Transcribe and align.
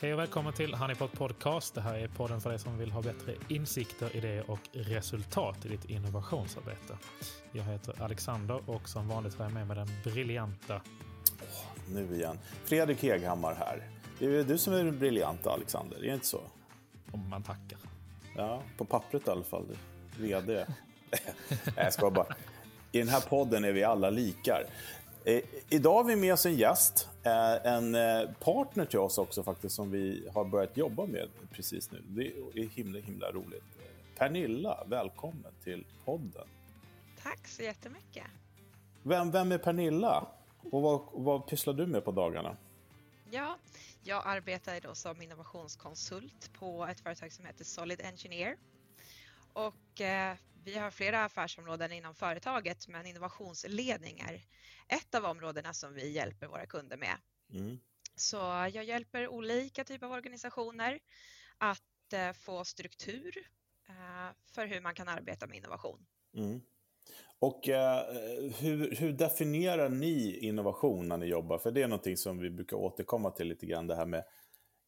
Hej 0.00 0.12
och 0.12 0.18
välkommen 0.18 0.52
till 0.52 0.74
Honeypot 0.74 1.12
Podcast. 1.12 1.74
Det 1.74 1.80
här 1.80 1.98
är 1.98 2.08
podden 2.08 2.40
för 2.40 2.50
dig 2.50 2.58
som 2.58 2.78
vill 2.78 2.90
ha 2.90 3.02
bättre 3.02 3.34
insikter, 3.48 4.16
idéer 4.16 4.50
och 4.50 4.58
resultat 4.72 5.66
i 5.66 5.68
ditt 5.68 5.84
innovationsarbete. 5.84 6.98
Jag 7.52 7.62
heter 7.62 8.02
Alexander 8.02 8.70
och 8.70 8.88
som 8.88 9.08
vanligt 9.08 9.34
har 9.34 9.44
jag 9.44 9.52
med 9.52 9.66
mig 9.66 9.76
den 9.76 9.88
briljanta... 10.04 10.76
Oh, 10.76 11.94
nu 11.94 12.14
igen. 12.14 12.38
Fredrik 12.64 13.02
Heghammar 13.02 13.54
här. 13.54 13.90
Det 14.18 14.26
är 14.26 14.44
du 14.44 14.58
som 14.58 14.72
är 14.72 14.84
den 14.84 14.98
briljanta 14.98 15.50
Alexander, 15.50 15.96
är 15.96 16.02
det 16.02 16.14
inte 16.14 16.26
så? 16.26 16.40
Om 17.10 17.28
man 17.28 17.42
tackar. 17.42 17.78
Ja, 18.36 18.62
på 18.76 18.84
pappret 18.84 19.28
i 19.28 19.30
alla 19.30 19.44
fall. 19.44 19.66
VD. 20.18 20.66
jag 21.76 21.92
ska 21.92 22.10
bara. 22.10 22.34
I 22.92 22.98
den 22.98 23.08
här 23.08 23.20
podden 23.20 23.64
är 23.64 23.72
vi 23.72 23.84
alla 23.84 24.10
likar. 24.10 24.64
Eh, 25.28 25.42
idag 25.68 25.94
har 25.94 26.04
vi 26.04 26.16
med 26.16 26.32
oss 26.32 26.46
en 26.46 26.54
gäst, 26.54 27.08
eh, 27.22 27.66
en 27.66 27.94
eh, 27.94 28.30
partner 28.40 28.84
till 28.84 28.98
oss 28.98 29.18
också 29.18 29.42
faktiskt 29.42 29.74
som 29.74 29.90
vi 29.90 30.28
har 30.34 30.44
börjat 30.44 30.76
jobba 30.76 31.06
med 31.06 31.28
precis 31.52 31.90
nu. 31.90 32.02
Det 32.06 32.26
är 32.60 32.68
himla, 32.68 33.00
himla 33.00 33.32
roligt. 33.32 33.64
Pernilla, 34.16 34.84
välkommen 34.86 35.52
till 35.64 35.86
podden. 36.04 36.48
Tack 37.22 37.48
så 37.48 37.62
jättemycket. 37.62 38.24
Vem, 39.02 39.30
vem 39.30 39.52
är 39.52 39.58
Pernilla 39.58 40.26
och 40.70 40.82
vad, 40.82 41.00
vad 41.12 41.46
pysslar 41.46 41.74
du 41.74 41.86
med 41.86 42.04
på 42.04 42.12
dagarna? 42.12 42.56
Ja, 43.30 43.56
jag 44.02 44.22
arbetar 44.26 44.80
då 44.80 44.94
som 44.94 45.22
innovationskonsult 45.22 46.50
på 46.58 46.86
ett 46.86 47.00
företag 47.00 47.32
som 47.32 47.44
heter 47.44 47.64
Solid 47.64 48.00
Engineer. 48.00 48.56
Och 49.52 50.00
vi 50.68 50.78
har 50.78 50.90
flera 50.90 51.24
affärsområden 51.24 51.92
inom 51.92 52.14
företaget 52.14 52.88
men 52.88 53.06
innovationsledning 53.06 54.20
är 54.20 54.40
ett 54.88 55.14
av 55.14 55.24
områdena 55.24 55.72
som 55.72 55.94
vi 55.94 56.10
hjälper 56.10 56.46
våra 56.46 56.66
kunder 56.66 56.96
med. 56.96 57.16
Mm. 57.52 57.78
Så 58.16 58.36
jag 58.72 58.84
hjälper 58.84 59.28
olika 59.28 59.84
typer 59.84 60.06
av 60.06 60.12
organisationer 60.12 60.98
att 61.58 62.12
eh, 62.12 62.32
få 62.32 62.64
struktur 62.64 63.38
eh, 63.88 64.34
för 64.52 64.66
hur 64.66 64.80
man 64.80 64.94
kan 64.94 65.08
arbeta 65.08 65.46
med 65.46 65.56
innovation. 65.56 66.06
Mm. 66.34 66.60
Och 67.38 67.68
eh, 67.68 68.02
hur, 68.58 68.96
hur, 68.96 69.12
definierar 69.12 69.88
ni 69.88 70.38
innovation 70.38 71.08
när 71.08 71.16
ni 71.16 71.26
jobbar? 71.26 71.58
För 71.58 71.70
det 71.70 71.82
är 71.82 71.88
någonting 71.88 72.16
som 72.16 72.38
vi 72.38 72.50
brukar 72.50 72.76
återkomma 72.76 73.30
till 73.30 73.48
lite 73.48 73.66
grann, 73.66 73.86
det 73.86 73.96
här 73.96 74.06
med 74.06 74.24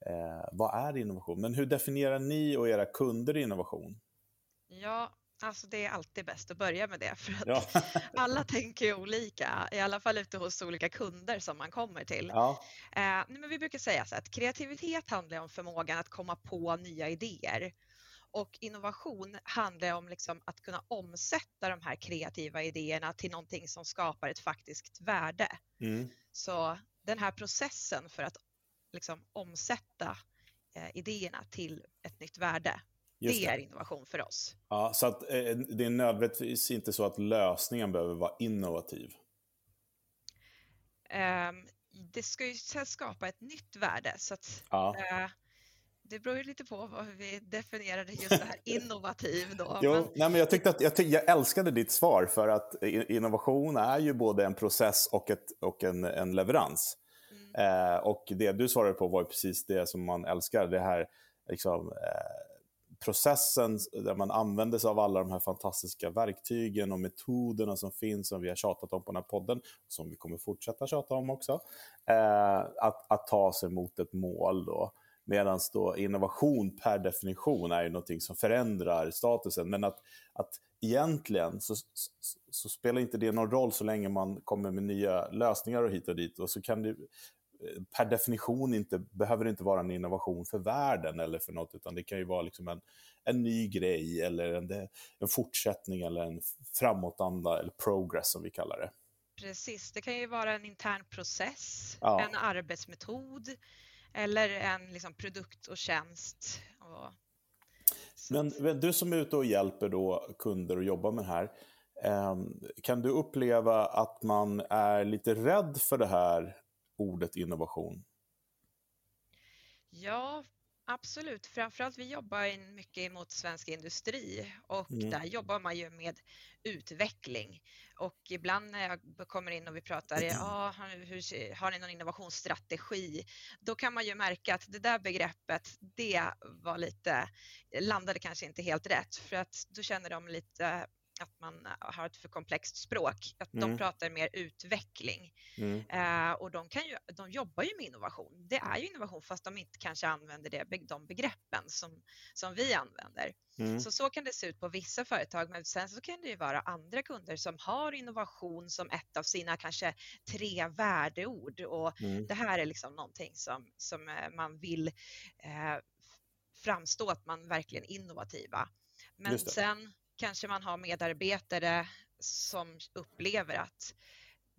eh, 0.06 0.48
vad 0.52 0.86
är 0.86 0.96
innovation? 0.96 1.40
Men 1.40 1.54
hur 1.54 1.66
definierar 1.66 2.18
ni 2.18 2.56
och 2.56 2.68
era 2.68 2.86
kunder 2.86 3.36
innovation? 3.36 4.00
Ja, 4.68 5.12
Alltså 5.42 5.66
det 5.66 5.84
är 5.84 5.90
alltid 5.90 6.26
bäst 6.26 6.50
att 6.50 6.56
börja 6.56 6.86
med 6.86 7.00
det 7.00 7.14
för 7.16 7.32
att 7.32 7.74
ja. 7.74 7.82
alla 8.16 8.44
tänker 8.44 8.84
ju 8.84 8.94
olika, 8.94 9.68
i 9.72 9.80
alla 9.80 10.00
fall 10.00 10.18
ute 10.18 10.38
hos 10.38 10.62
olika 10.62 10.88
kunder 10.88 11.38
som 11.38 11.58
man 11.58 11.70
kommer 11.70 12.04
till. 12.04 12.30
Ja. 12.34 12.62
Eh, 12.92 13.24
men 13.28 13.48
vi 13.48 13.58
brukar 13.58 13.78
säga 13.78 14.04
så 14.04 14.16
att 14.16 14.30
kreativitet 14.30 15.10
handlar 15.10 15.40
om 15.40 15.48
förmågan 15.48 15.98
att 15.98 16.08
komma 16.08 16.36
på 16.36 16.76
nya 16.76 17.08
idéer 17.08 17.72
och 18.32 18.58
innovation 18.60 19.38
handlar 19.42 19.92
om 19.94 20.08
liksom 20.08 20.40
att 20.44 20.60
kunna 20.60 20.84
omsätta 20.88 21.68
de 21.68 21.80
här 21.80 21.96
kreativa 21.96 22.62
idéerna 22.62 23.12
till 23.12 23.30
någonting 23.30 23.68
som 23.68 23.84
skapar 23.84 24.28
ett 24.28 24.38
faktiskt 24.38 25.00
värde. 25.00 25.48
Mm. 25.80 26.10
Så 26.32 26.78
den 27.02 27.18
här 27.18 27.32
processen 27.32 28.08
för 28.08 28.22
att 28.22 28.36
liksom 28.92 29.24
omsätta 29.32 30.16
eh, 30.74 30.90
idéerna 30.94 31.44
till 31.50 31.84
ett 32.02 32.20
nytt 32.20 32.38
värde 32.38 32.80
det, 33.20 33.46
är 33.46 33.58
innovation 33.58 34.06
för 34.06 34.22
oss. 34.22 34.56
Ja, 34.68 34.92
så 34.94 35.06
att, 35.06 35.22
eh, 35.22 35.56
det 35.56 35.84
är 35.84 35.90
nödvändigtvis 35.90 36.70
inte 36.70 36.92
så 36.92 37.04
att 37.04 37.18
lösningen 37.18 37.92
behöver 37.92 38.14
vara 38.14 38.32
innovativ? 38.38 39.10
Um, 41.14 41.66
det 42.12 42.22
ska 42.22 42.46
ju 42.46 42.54
skapa 42.84 43.28
ett 43.28 43.40
nytt 43.40 43.76
värde. 43.76 44.14
Så 44.18 44.34
att, 44.34 44.62
ja. 44.70 44.94
uh, 44.98 45.30
det 46.02 46.18
beror 46.18 46.36
ju 46.36 46.42
lite 46.42 46.64
på 46.64 46.76
vad 46.76 47.06
vi 47.06 47.38
definierade 47.42 48.12
just 48.12 48.30
det 48.30 48.44
här 48.44 48.56
innovativ. 48.64 49.56
Då. 49.56 49.78
jo, 49.82 49.92
men... 49.92 50.02
Nej, 50.14 50.30
men 50.30 50.38
jag, 50.38 50.50
tyckte 50.50 50.70
att, 50.70 50.80
jag, 50.80 50.96
tyck, 50.96 51.08
jag 51.08 51.28
älskade 51.28 51.70
ditt 51.70 51.92
svar 51.92 52.26
för 52.26 52.48
att 52.48 52.82
innovation 52.82 53.76
är 53.76 53.98
ju 53.98 54.12
både 54.12 54.44
en 54.44 54.54
process 54.54 55.08
och, 55.12 55.30
ett, 55.30 55.44
och 55.60 55.84
en, 55.84 56.04
en 56.04 56.34
leverans. 56.34 56.96
Mm. 57.30 57.94
Eh, 57.94 57.96
och 57.96 58.24
det 58.28 58.52
du 58.52 58.68
svarade 58.68 58.94
på 58.94 59.08
var 59.08 59.24
precis 59.24 59.66
det 59.66 59.88
som 59.88 60.04
man 60.04 60.24
älskar. 60.24 60.66
Det 60.66 60.80
här 60.80 61.06
liksom, 61.48 61.92
eh, 61.92 62.49
processen 63.04 63.78
där 63.92 64.14
man 64.14 64.30
använder 64.30 64.78
sig 64.78 64.90
av 64.90 64.98
alla 64.98 65.20
de 65.20 65.30
här 65.30 65.38
fantastiska 65.38 66.10
verktygen 66.10 66.92
och 66.92 67.00
metoderna 67.00 67.76
som 67.76 67.92
finns, 67.92 68.28
som 68.28 68.40
vi 68.42 68.48
har 68.48 68.56
tjatat 68.56 68.92
om 68.92 69.04
på 69.04 69.12
den 69.12 69.16
här 69.16 69.28
podden, 69.28 69.60
som 69.88 70.10
vi 70.10 70.16
kommer 70.16 70.38
fortsätta 70.38 70.86
tjata 70.86 71.14
om 71.14 71.30
också, 71.30 71.60
eh, 72.06 72.58
att, 72.58 73.12
att 73.12 73.26
ta 73.26 73.52
sig 73.52 73.68
mot 73.68 73.98
ett 73.98 74.12
mål. 74.12 74.64
Då. 74.64 74.92
Medan 75.24 75.60
innovation 75.96 76.76
per 76.76 76.98
definition 76.98 77.72
är 77.72 77.82
ju 77.82 77.88
någonting 77.88 78.20
som 78.20 78.36
förändrar 78.36 79.10
statusen. 79.10 79.70
Men 79.70 79.84
att, 79.84 79.98
att 80.32 80.50
egentligen 80.80 81.60
så, 81.60 81.74
så, 81.76 82.10
så, 82.50 82.68
spelar 82.68 83.00
inte 83.00 83.18
det 83.18 83.32
någon 83.32 83.50
roll 83.50 83.72
så 83.72 83.84
länge 83.84 84.08
man 84.08 84.40
kommer 84.40 84.70
med 84.70 84.82
nya 84.82 85.28
lösningar 85.30 85.82
och 85.82 85.90
hit 85.90 86.08
och 86.08 86.16
dit. 86.16 86.38
Och 86.38 86.50
så 86.50 86.62
kan 86.62 86.82
det 86.82 86.96
per 87.96 88.04
definition 88.04 88.74
inte, 88.74 88.98
behöver 88.98 89.44
det 89.44 89.50
inte 89.50 89.64
vara 89.64 89.80
en 89.80 89.90
innovation 89.90 90.44
för 90.44 90.58
världen 90.58 91.20
eller 91.20 91.38
för 91.38 91.52
något, 91.52 91.74
utan 91.74 91.94
det 91.94 92.02
kan 92.02 92.18
ju 92.18 92.24
vara 92.24 92.42
liksom 92.42 92.68
en, 92.68 92.80
en 93.24 93.42
ny 93.42 93.68
grej 93.68 94.22
eller 94.22 94.52
en, 94.52 94.70
en 95.18 95.28
fortsättning 95.28 96.02
eller 96.02 96.20
en 96.22 96.40
framåtanda 96.78 97.58
eller 97.58 97.72
progress 97.84 98.30
som 98.30 98.42
vi 98.42 98.50
kallar 98.50 98.78
det. 98.78 98.90
Precis, 99.40 99.92
det 99.92 100.00
kan 100.00 100.18
ju 100.18 100.26
vara 100.26 100.52
en 100.52 100.64
intern 100.64 101.04
process, 101.10 101.96
ja. 102.00 102.20
en 102.20 102.36
arbetsmetod 102.36 103.48
eller 104.14 104.50
en 104.50 104.92
liksom, 104.92 105.14
produkt 105.14 105.66
och 105.66 105.76
tjänst. 105.76 106.60
Och... 106.80 107.12
Men 108.30 108.80
du 108.80 108.92
som 108.92 109.12
är 109.12 109.16
ute 109.16 109.36
och 109.36 109.44
hjälper 109.44 109.88
då 109.88 110.34
kunder 110.38 110.76
att 110.76 110.84
jobba 110.84 111.10
med 111.10 111.24
det 111.24 111.28
här, 111.28 111.50
ehm, 112.02 112.60
kan 112.82 113.02
du 113.02 113.08
uppleva 113.08 113.86
att 113.86 114.22
man 114.22 114.60
är 114.70 115.04
lite 115.04 115.34
rädd 115.34 115.80
för 115.80 115.98
det 115.98 116.06
här 116.06 116.56
ordet 117.00 117.36
innovation? 117.36 118.04
Ja, 119.90 120.44
absolut. 120.84 121.46
Framförallt 121.46 121.98
vi 121.98 122.08
jobbar 122.08 122.74
mycket 122.74 123.12
mot 123.12 123.30
svensk 123.30 123.68
industri 123.68 124.52
och 124.62 124.90
mm. 124.90 125.10
där 125.10 125.24
jobbar 125.24 125.60
man 125.60 125.76
ju 125.76 125.90
med 125.90 126.20
utveckling. 126.62 127.60
Och 127.96 128.18
ibland 128.30 128.70
när 128.70 128.88
jag 128.88 129.28
kommer 129.28 129.50
in 129.50 129.68
och 129.68 129.76
vi 129.76 129.80
pratar, 129.80 130.22
ja, 130.22 130.74
hur, 131.04 131.54
har 131.54 131.70
ni 131.70 131.78
någon 131.78 131.90
innovationsstrategi? 131.90 133.24
Då 133.60 133.74
kan 133.74 133.94
man 133.94 134.04
ju 134.04 134.14
märka 134.14 134.54
att 134.54 134.64
det 134.68 134.78
där 134.78 134.98
begreppet, 134.98 135.68
det 135.80 136.22
var 136.40 136.78
lite, 136.78 137.28
landade 137.80 138.18
kanske 138.18 138.46
inte 138.46 138.62
helt 138.62 138.86
rätt 138.86 139.16
för 139.16 139.36
att 139.36 139.66
då 139.68 139.82
känner 139.82 140.10
de 140.10 140.28
lite 140.28 140.86
att 141.20 141.40
man 141.40 141.68
har 141.78 142.06
ett 142.06 142.16
för 142.16 142.28
komplext 142.28 142.76
språk. 142.76 143.34
Att 143.38 143.54
mm. 143.54 143.70
De 143.70 143.78
pratar 143.78 144.10
mer 144.10 144.28
utveckling. 144.32 145.32
Mm. 145.58 145.84
Eh, 145.88 146.32
och 146.32 146.50
de, 146.50 146.68
kan 146.68 146.82
ju, 146.86 146.96
de 147.14 147.30
jobbar 147.30 147.62
ju 147.64 147.76
med 147.76 147.86
innovation. 147.86 148.46
Det 148.48 148.56
är 148.56 148.78
ju 148.78 148.86
innovation 148.88 149.22
fast 149.22 149.44
de 149.44 149.58
inte 149.58 149.78
kanske 149.78 150.08
använder 150.08 150.50
det, 150.50 150.64
de 150.80 151.06
begreppen 151.06 151.62
som, 151.66 152.02
som 152.34 152.54
vi 152.54 152.74
använder. 152.74 153.32
Mm. 153.58 153.80
Så 153.80 153.92
så 153.92 154.10
kan 154.10 154.24
det 154.24 154.32
se 154.32 154.46
ut 154.46 154.60
på 154.60 154.68
vissa 154.68 155.04
företag 155.04 155.50
men 155.50 155.64
sen 155.64 155.88
så 155.88 156.00
kan 156.00 156.20
det 156.20 156.28
ju 156.28 156.36
vara 156.36 156.60
andra 156.60 157.02
kunder 157.02 157.36
som 157.36 157.56
har 157.58 157.92
innovation 157.92 158.70
som 158.70 158.90
ett 158.90 159.16
av 159.16 159.22
sina 159.22 159.56
kanske 159.56 159.94
tre 160.30 160.68
värdeord 160.68 161.60
och 161.60 162.00
mm. 162.00 162.26
det 162.26 162.34
här 162.34 162.58
är 162.58 162.66
liksom 162.66 162.96
någonting 162.96 163.30
som, 163.34 163.66
som 163.76 164.08
eh, 164.08 164.30
man 164.36 164.58
vill 164.58 164.88
eh, 165.38 165.78
framstå 166.54 167.10
att 167.10 167.26
man 167.26 167.48
verkligen 167.48 167.84
är 167.84 167.90
innovativa. 167.90 168.68
Men 169.16 169.38
sen 169.38 169.92
kanske 170.20 170.48
man 170.48 170.62
har 170.62 170.76
medarbetare 170.76 171.86
som 172.18 172.78
upplever 172.92 173.54
att 173.54 173.94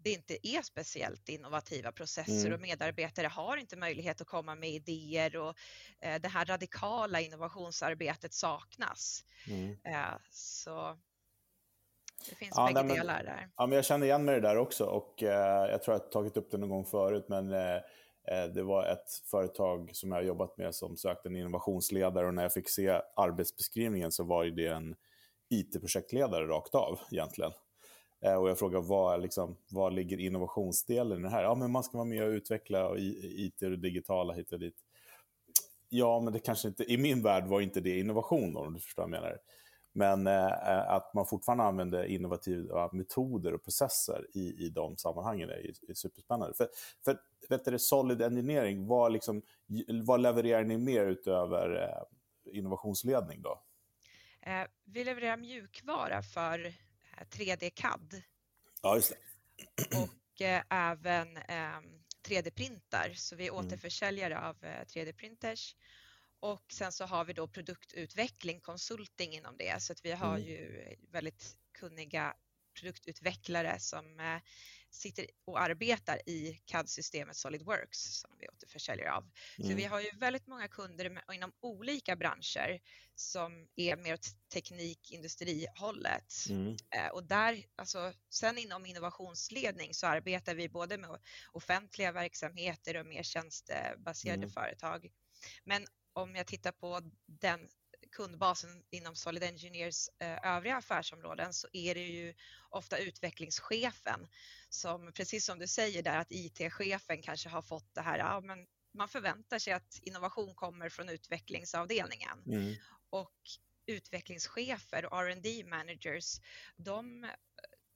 det 0.04 0.10
inte 0.10 0.48
är 0.48 0.62
speciellt 0.62 1.30
innovativa 1.30 1.92
processer 1.92 2.46
mm. 2.46 2.54
och 2.54 2.62
medarbetare 2.62 3.28
har 3.28 3.58
inte 3.58 3.76
möjlighet 3.76 4.22
att 4.22 4.28
komma 4.28 4.56
med 4.56 4.70
idéer 4.70 5.38
och 5.38 5.56
eh, 6.00 6.22
det 6.22 6.28
här 6.28 6.46
radikala 6.46 7.20
innovationsarbetet 7.20 8.34
saknas. 8.34 9.24
Mm. 9.48 9.78
Eh, 9.84 10.18
så 10.30 10.98
det 12.30 12.36
finns 12.36 12.54
ja, 12.56 12.72
bägge 12.74 12.96
delar 12.96 13.24
där. 13.24 13.50
Ja, 13.58 13.68
men 13.68 13.76
jag 13.76 13.86
känner 13.86 14.06
igen 14.06 14.26
mig 14.26 14.36
det 14.36 14.42
där 14.42 14.58
också 14.58 14.86
och 14.86 15.24
eh, 15.24 15.72
jag 15.72 15.84
tror 15.84 15.96
jag 15.96 16.02
har 16.02 16.10
tagit 16.10 16.38
upp 16.38 16.52
det 16.52 16.58
någon 16.58 16.70
gång 16.70 16.86
förut 16.86 17.26
men 17.28 17.50
det 18.54 18.64
var 18.64 18.86
ett 18.86 19.12
företag 19.32 19.90
som 19.94 20.12
jag 20.12 20.24
jobbat 20.24 20.58
med 20.58 20.76
som 20.76 20.98
sökte 20.98 21.30
en 21.30 21.36
innovationsledare 21.36 22.28
och 22.28 22.34
när 22.34 22.44
jag 22.44 22.54
fick 22.54 22.70
se 22.70 23.02
arbetsbeskrivningen 23.16 24.12
så 24.12 24.24
var 24.24 24.46
det 24.46 24.68
en 24.68 24.96
IT-projektledare 25.52 26.48
rakt 26.48 26.76
av 26.76 27.00
egentligen. 27.12 27.52
Eh, 28.22 28.36
och 28.36 28.50
jag 28.50 28.60
frågar 28.60 28.82
vad, 28.82 29.22
liksom, 29.22 29.58
vad 29.72 29.94
ligger 29.94 30.20
innovationsdelen 30.20 31.20
i 31.20 31.22
det 31.22 31.30
här? 31.30 31.44
Ja, 31.44 31.56
men 31.56 31.72
man 31.72 31.84
ska 31.84 31.98
vara 31.98 32.08
med 32.08 32.24
och 32.24 32.30
utveckla 32.30 32.88
och 32.88 33.00
IT 33.00 33.62
och 33.62 33.70
det 33.70 33.78
digitala 33.78 34.34
hit 34.34 34.54
och 34.54 34.60
dit. 34.60 34.76
Ja, 35.90 36.20
men 36.20 36.34
det 36.34 36.40
kanske 36.40 36.68
inte, 36.68 36.92
i 36.92 36.98
min 36.98 37.24
värld 37.24 37.48
var 37.48 37.62
inte 37.62 37.82
det 37.82 38.00
innovation 38.00 38.58
om 38.58 38.74
du 38.74 38.80
förstår 38.80 39.04
vad 39.04 39.14
jag 39.14 39.22
menar. 39.22 39.38
Men 39.94 40.28
eh, 40.28 40.92
att 40.92 41.14
man 41.14 41.26
fortfarande 41.26 41.64
använder 41.64 42.06
innovativa 42.06 42.90
metoder 42.94 43.54
och 43.54 43.64
processer 43.64 44.28
i, 44.34 44.66
i 44.66 44.70
de 44.70 44.98
sammanhangen 44.98 45.50
är, 45.50 45.74
är 45.90 45.94
superspännande. 45.94 46.54
För, 46.54 46.68
för 47.06 47.18
vet 47.50 47.66
du, 47.66 47.80
solid 47.80 48.22
engineering, 48.22 48.88
vad, 48.88 49.12
liksom, 49.12 49.42
vad 50.04 50.22
levererar 50.22 50.64
ni 50.64 50.78
mer 50.78 51.06
utöver 51.06 51.84
eh, 51.84 52.58
innovationsledning 52.58 53.42
då? 53.42 53.62
Eh, 54.42 54.68
vi 54.84 55.04
levererar 55.04 55.38
mjukvara 55.38 56.22
för 56.22 56.74
3D-CAD. 57.30 58.14
Eh, 58.14 58.22
ja, 58.82 58.96
just 58.96 59.14
det. 59.14 59.98
Och 59.98 60.42
eh, 60.42 60.64
även 60.70 61.38
3D-printar, 62.28 63.08
ehm, 63.10 63.16
så 63.16 63.36
vi 63.36 63.48
är 63.48 63.52
mm. 63.52 63.66
återförsäljare 63.66 64.40
av 64.40 64.56
3D-printers. 64.64 65.76
Och 66.40 66.66
sen 66.74 66.92
så 66.92 67.06
har 67.06 67.26
vi 67.26 67.34
då 67.34 67.48
produktutveckling, 67.48 68.62
konsulting 68.62 69.34
inom 69.34 69.58
det, 69.58 69.82
så 69.82 69.94
att 69.94 70.06
vi 70.06 70.12
har 70.12 70.36
mm. 70.36 70.48
ju 70.48 70.96
väldigt 71.12 71.58
kunniga 71.72 72.36
produktutvecklare 72.80 73.80
som 73.80 74.40
sitter 74.92 75.26
och 75.46 75.62
arbetar 75.62 76.30
i 76.30 76.62
CAD-systemet 76.66 77.36
SolidWorks 77.36 78.20
som 78.20 78.32
vi 78.40 78.48
återförsäljare 78.48 79.12
av. 79.12 79.24
Mm. 79.24 79.70
Så 79.70 79.76
vi 79.76 79.84
har 79.84 80.00
ju 80.00 80.12
väldigt 80.20 80.48
många 80.48 80.68
kunder 80.68 81.22
inom 81.34 81.52
olika 81.60 82.16
branscher 82.16 82.82
som 83.16 83.68
är 83.76 83.96
mer 83.96 84.14
åt 84.14 84.28
teknikindustrihållet. 84.54 86.34
Mm. 86.50 86.76
Eh, 86.96 87.08
och 87.08 87.24
där, 87.24 87.66
alltså, 87.76 88.14
sen 88.30 88.58
inom 88.58 88.86
innovationsledning 88.86 89.94
så 89.94 90.08
arbetar 90.08 90.56
vi 90.56 90.70
både 90.70 90.98
med 90.98 91.20
offentliga 91.52 92.12
verksamheter 92.12 92.98
och 92.98 93.06
mer 93.06 93.24
tjänstebaserade 93.24 94.38
mm. 94.38 94.50
företag. 94.50 95.12
Men 95.64 95.86
om 96.14 96.36
jag 96.36 96.48
tittar 96.48 96.72
på 96.72 97.02
den 97.26 97.70
kundbasen 98.12 98.84
inom 98.90 99.16
Solid 99.16 99.44
Engineers 99.44 100.10
eh, 100.20 100.56
övriga 100.56 100.76
affärsområden 100.76 101.54
så 101.54 101.68
är 101.74 101.96
det 101.96 102.08
ju 102.08 102.34
ofta 102.70 102.98
utvecklingschefen 102.98 104.28
som, 104.70 105.12
precis 105.14 105.46
som 105.46 105.60
du 105.60 105.68
säger 105.68 106.04
där, 106.04 106.18
att 106.18 106.32
IT-chefen 106.32 107.22
kanske 107.22 107.50
har 107.50 107.62
fått 107.62 107.94
det 107.94 108.02
här, 108.02 108.18
ja 108.18 108.42
men 108.42 108.68
man 108.94 109.10
förväntar 109.10 109.60
sig 109.60 109.74
att 109.74 110.00
innovation 110.02 110.56
kommer 110.56 110.90
från 110.90 111.10
utvecklingsavdelningen. 111.10 112.44
Mm. 112.46 112.76
Och 113.10 113.36
utvecklingschefer 113.86 115.06
och 115.06 115.20
R&D 115.20 115.64
managers, 115.66 116.42
de 116.76 117.24
eh, 117.24 117.30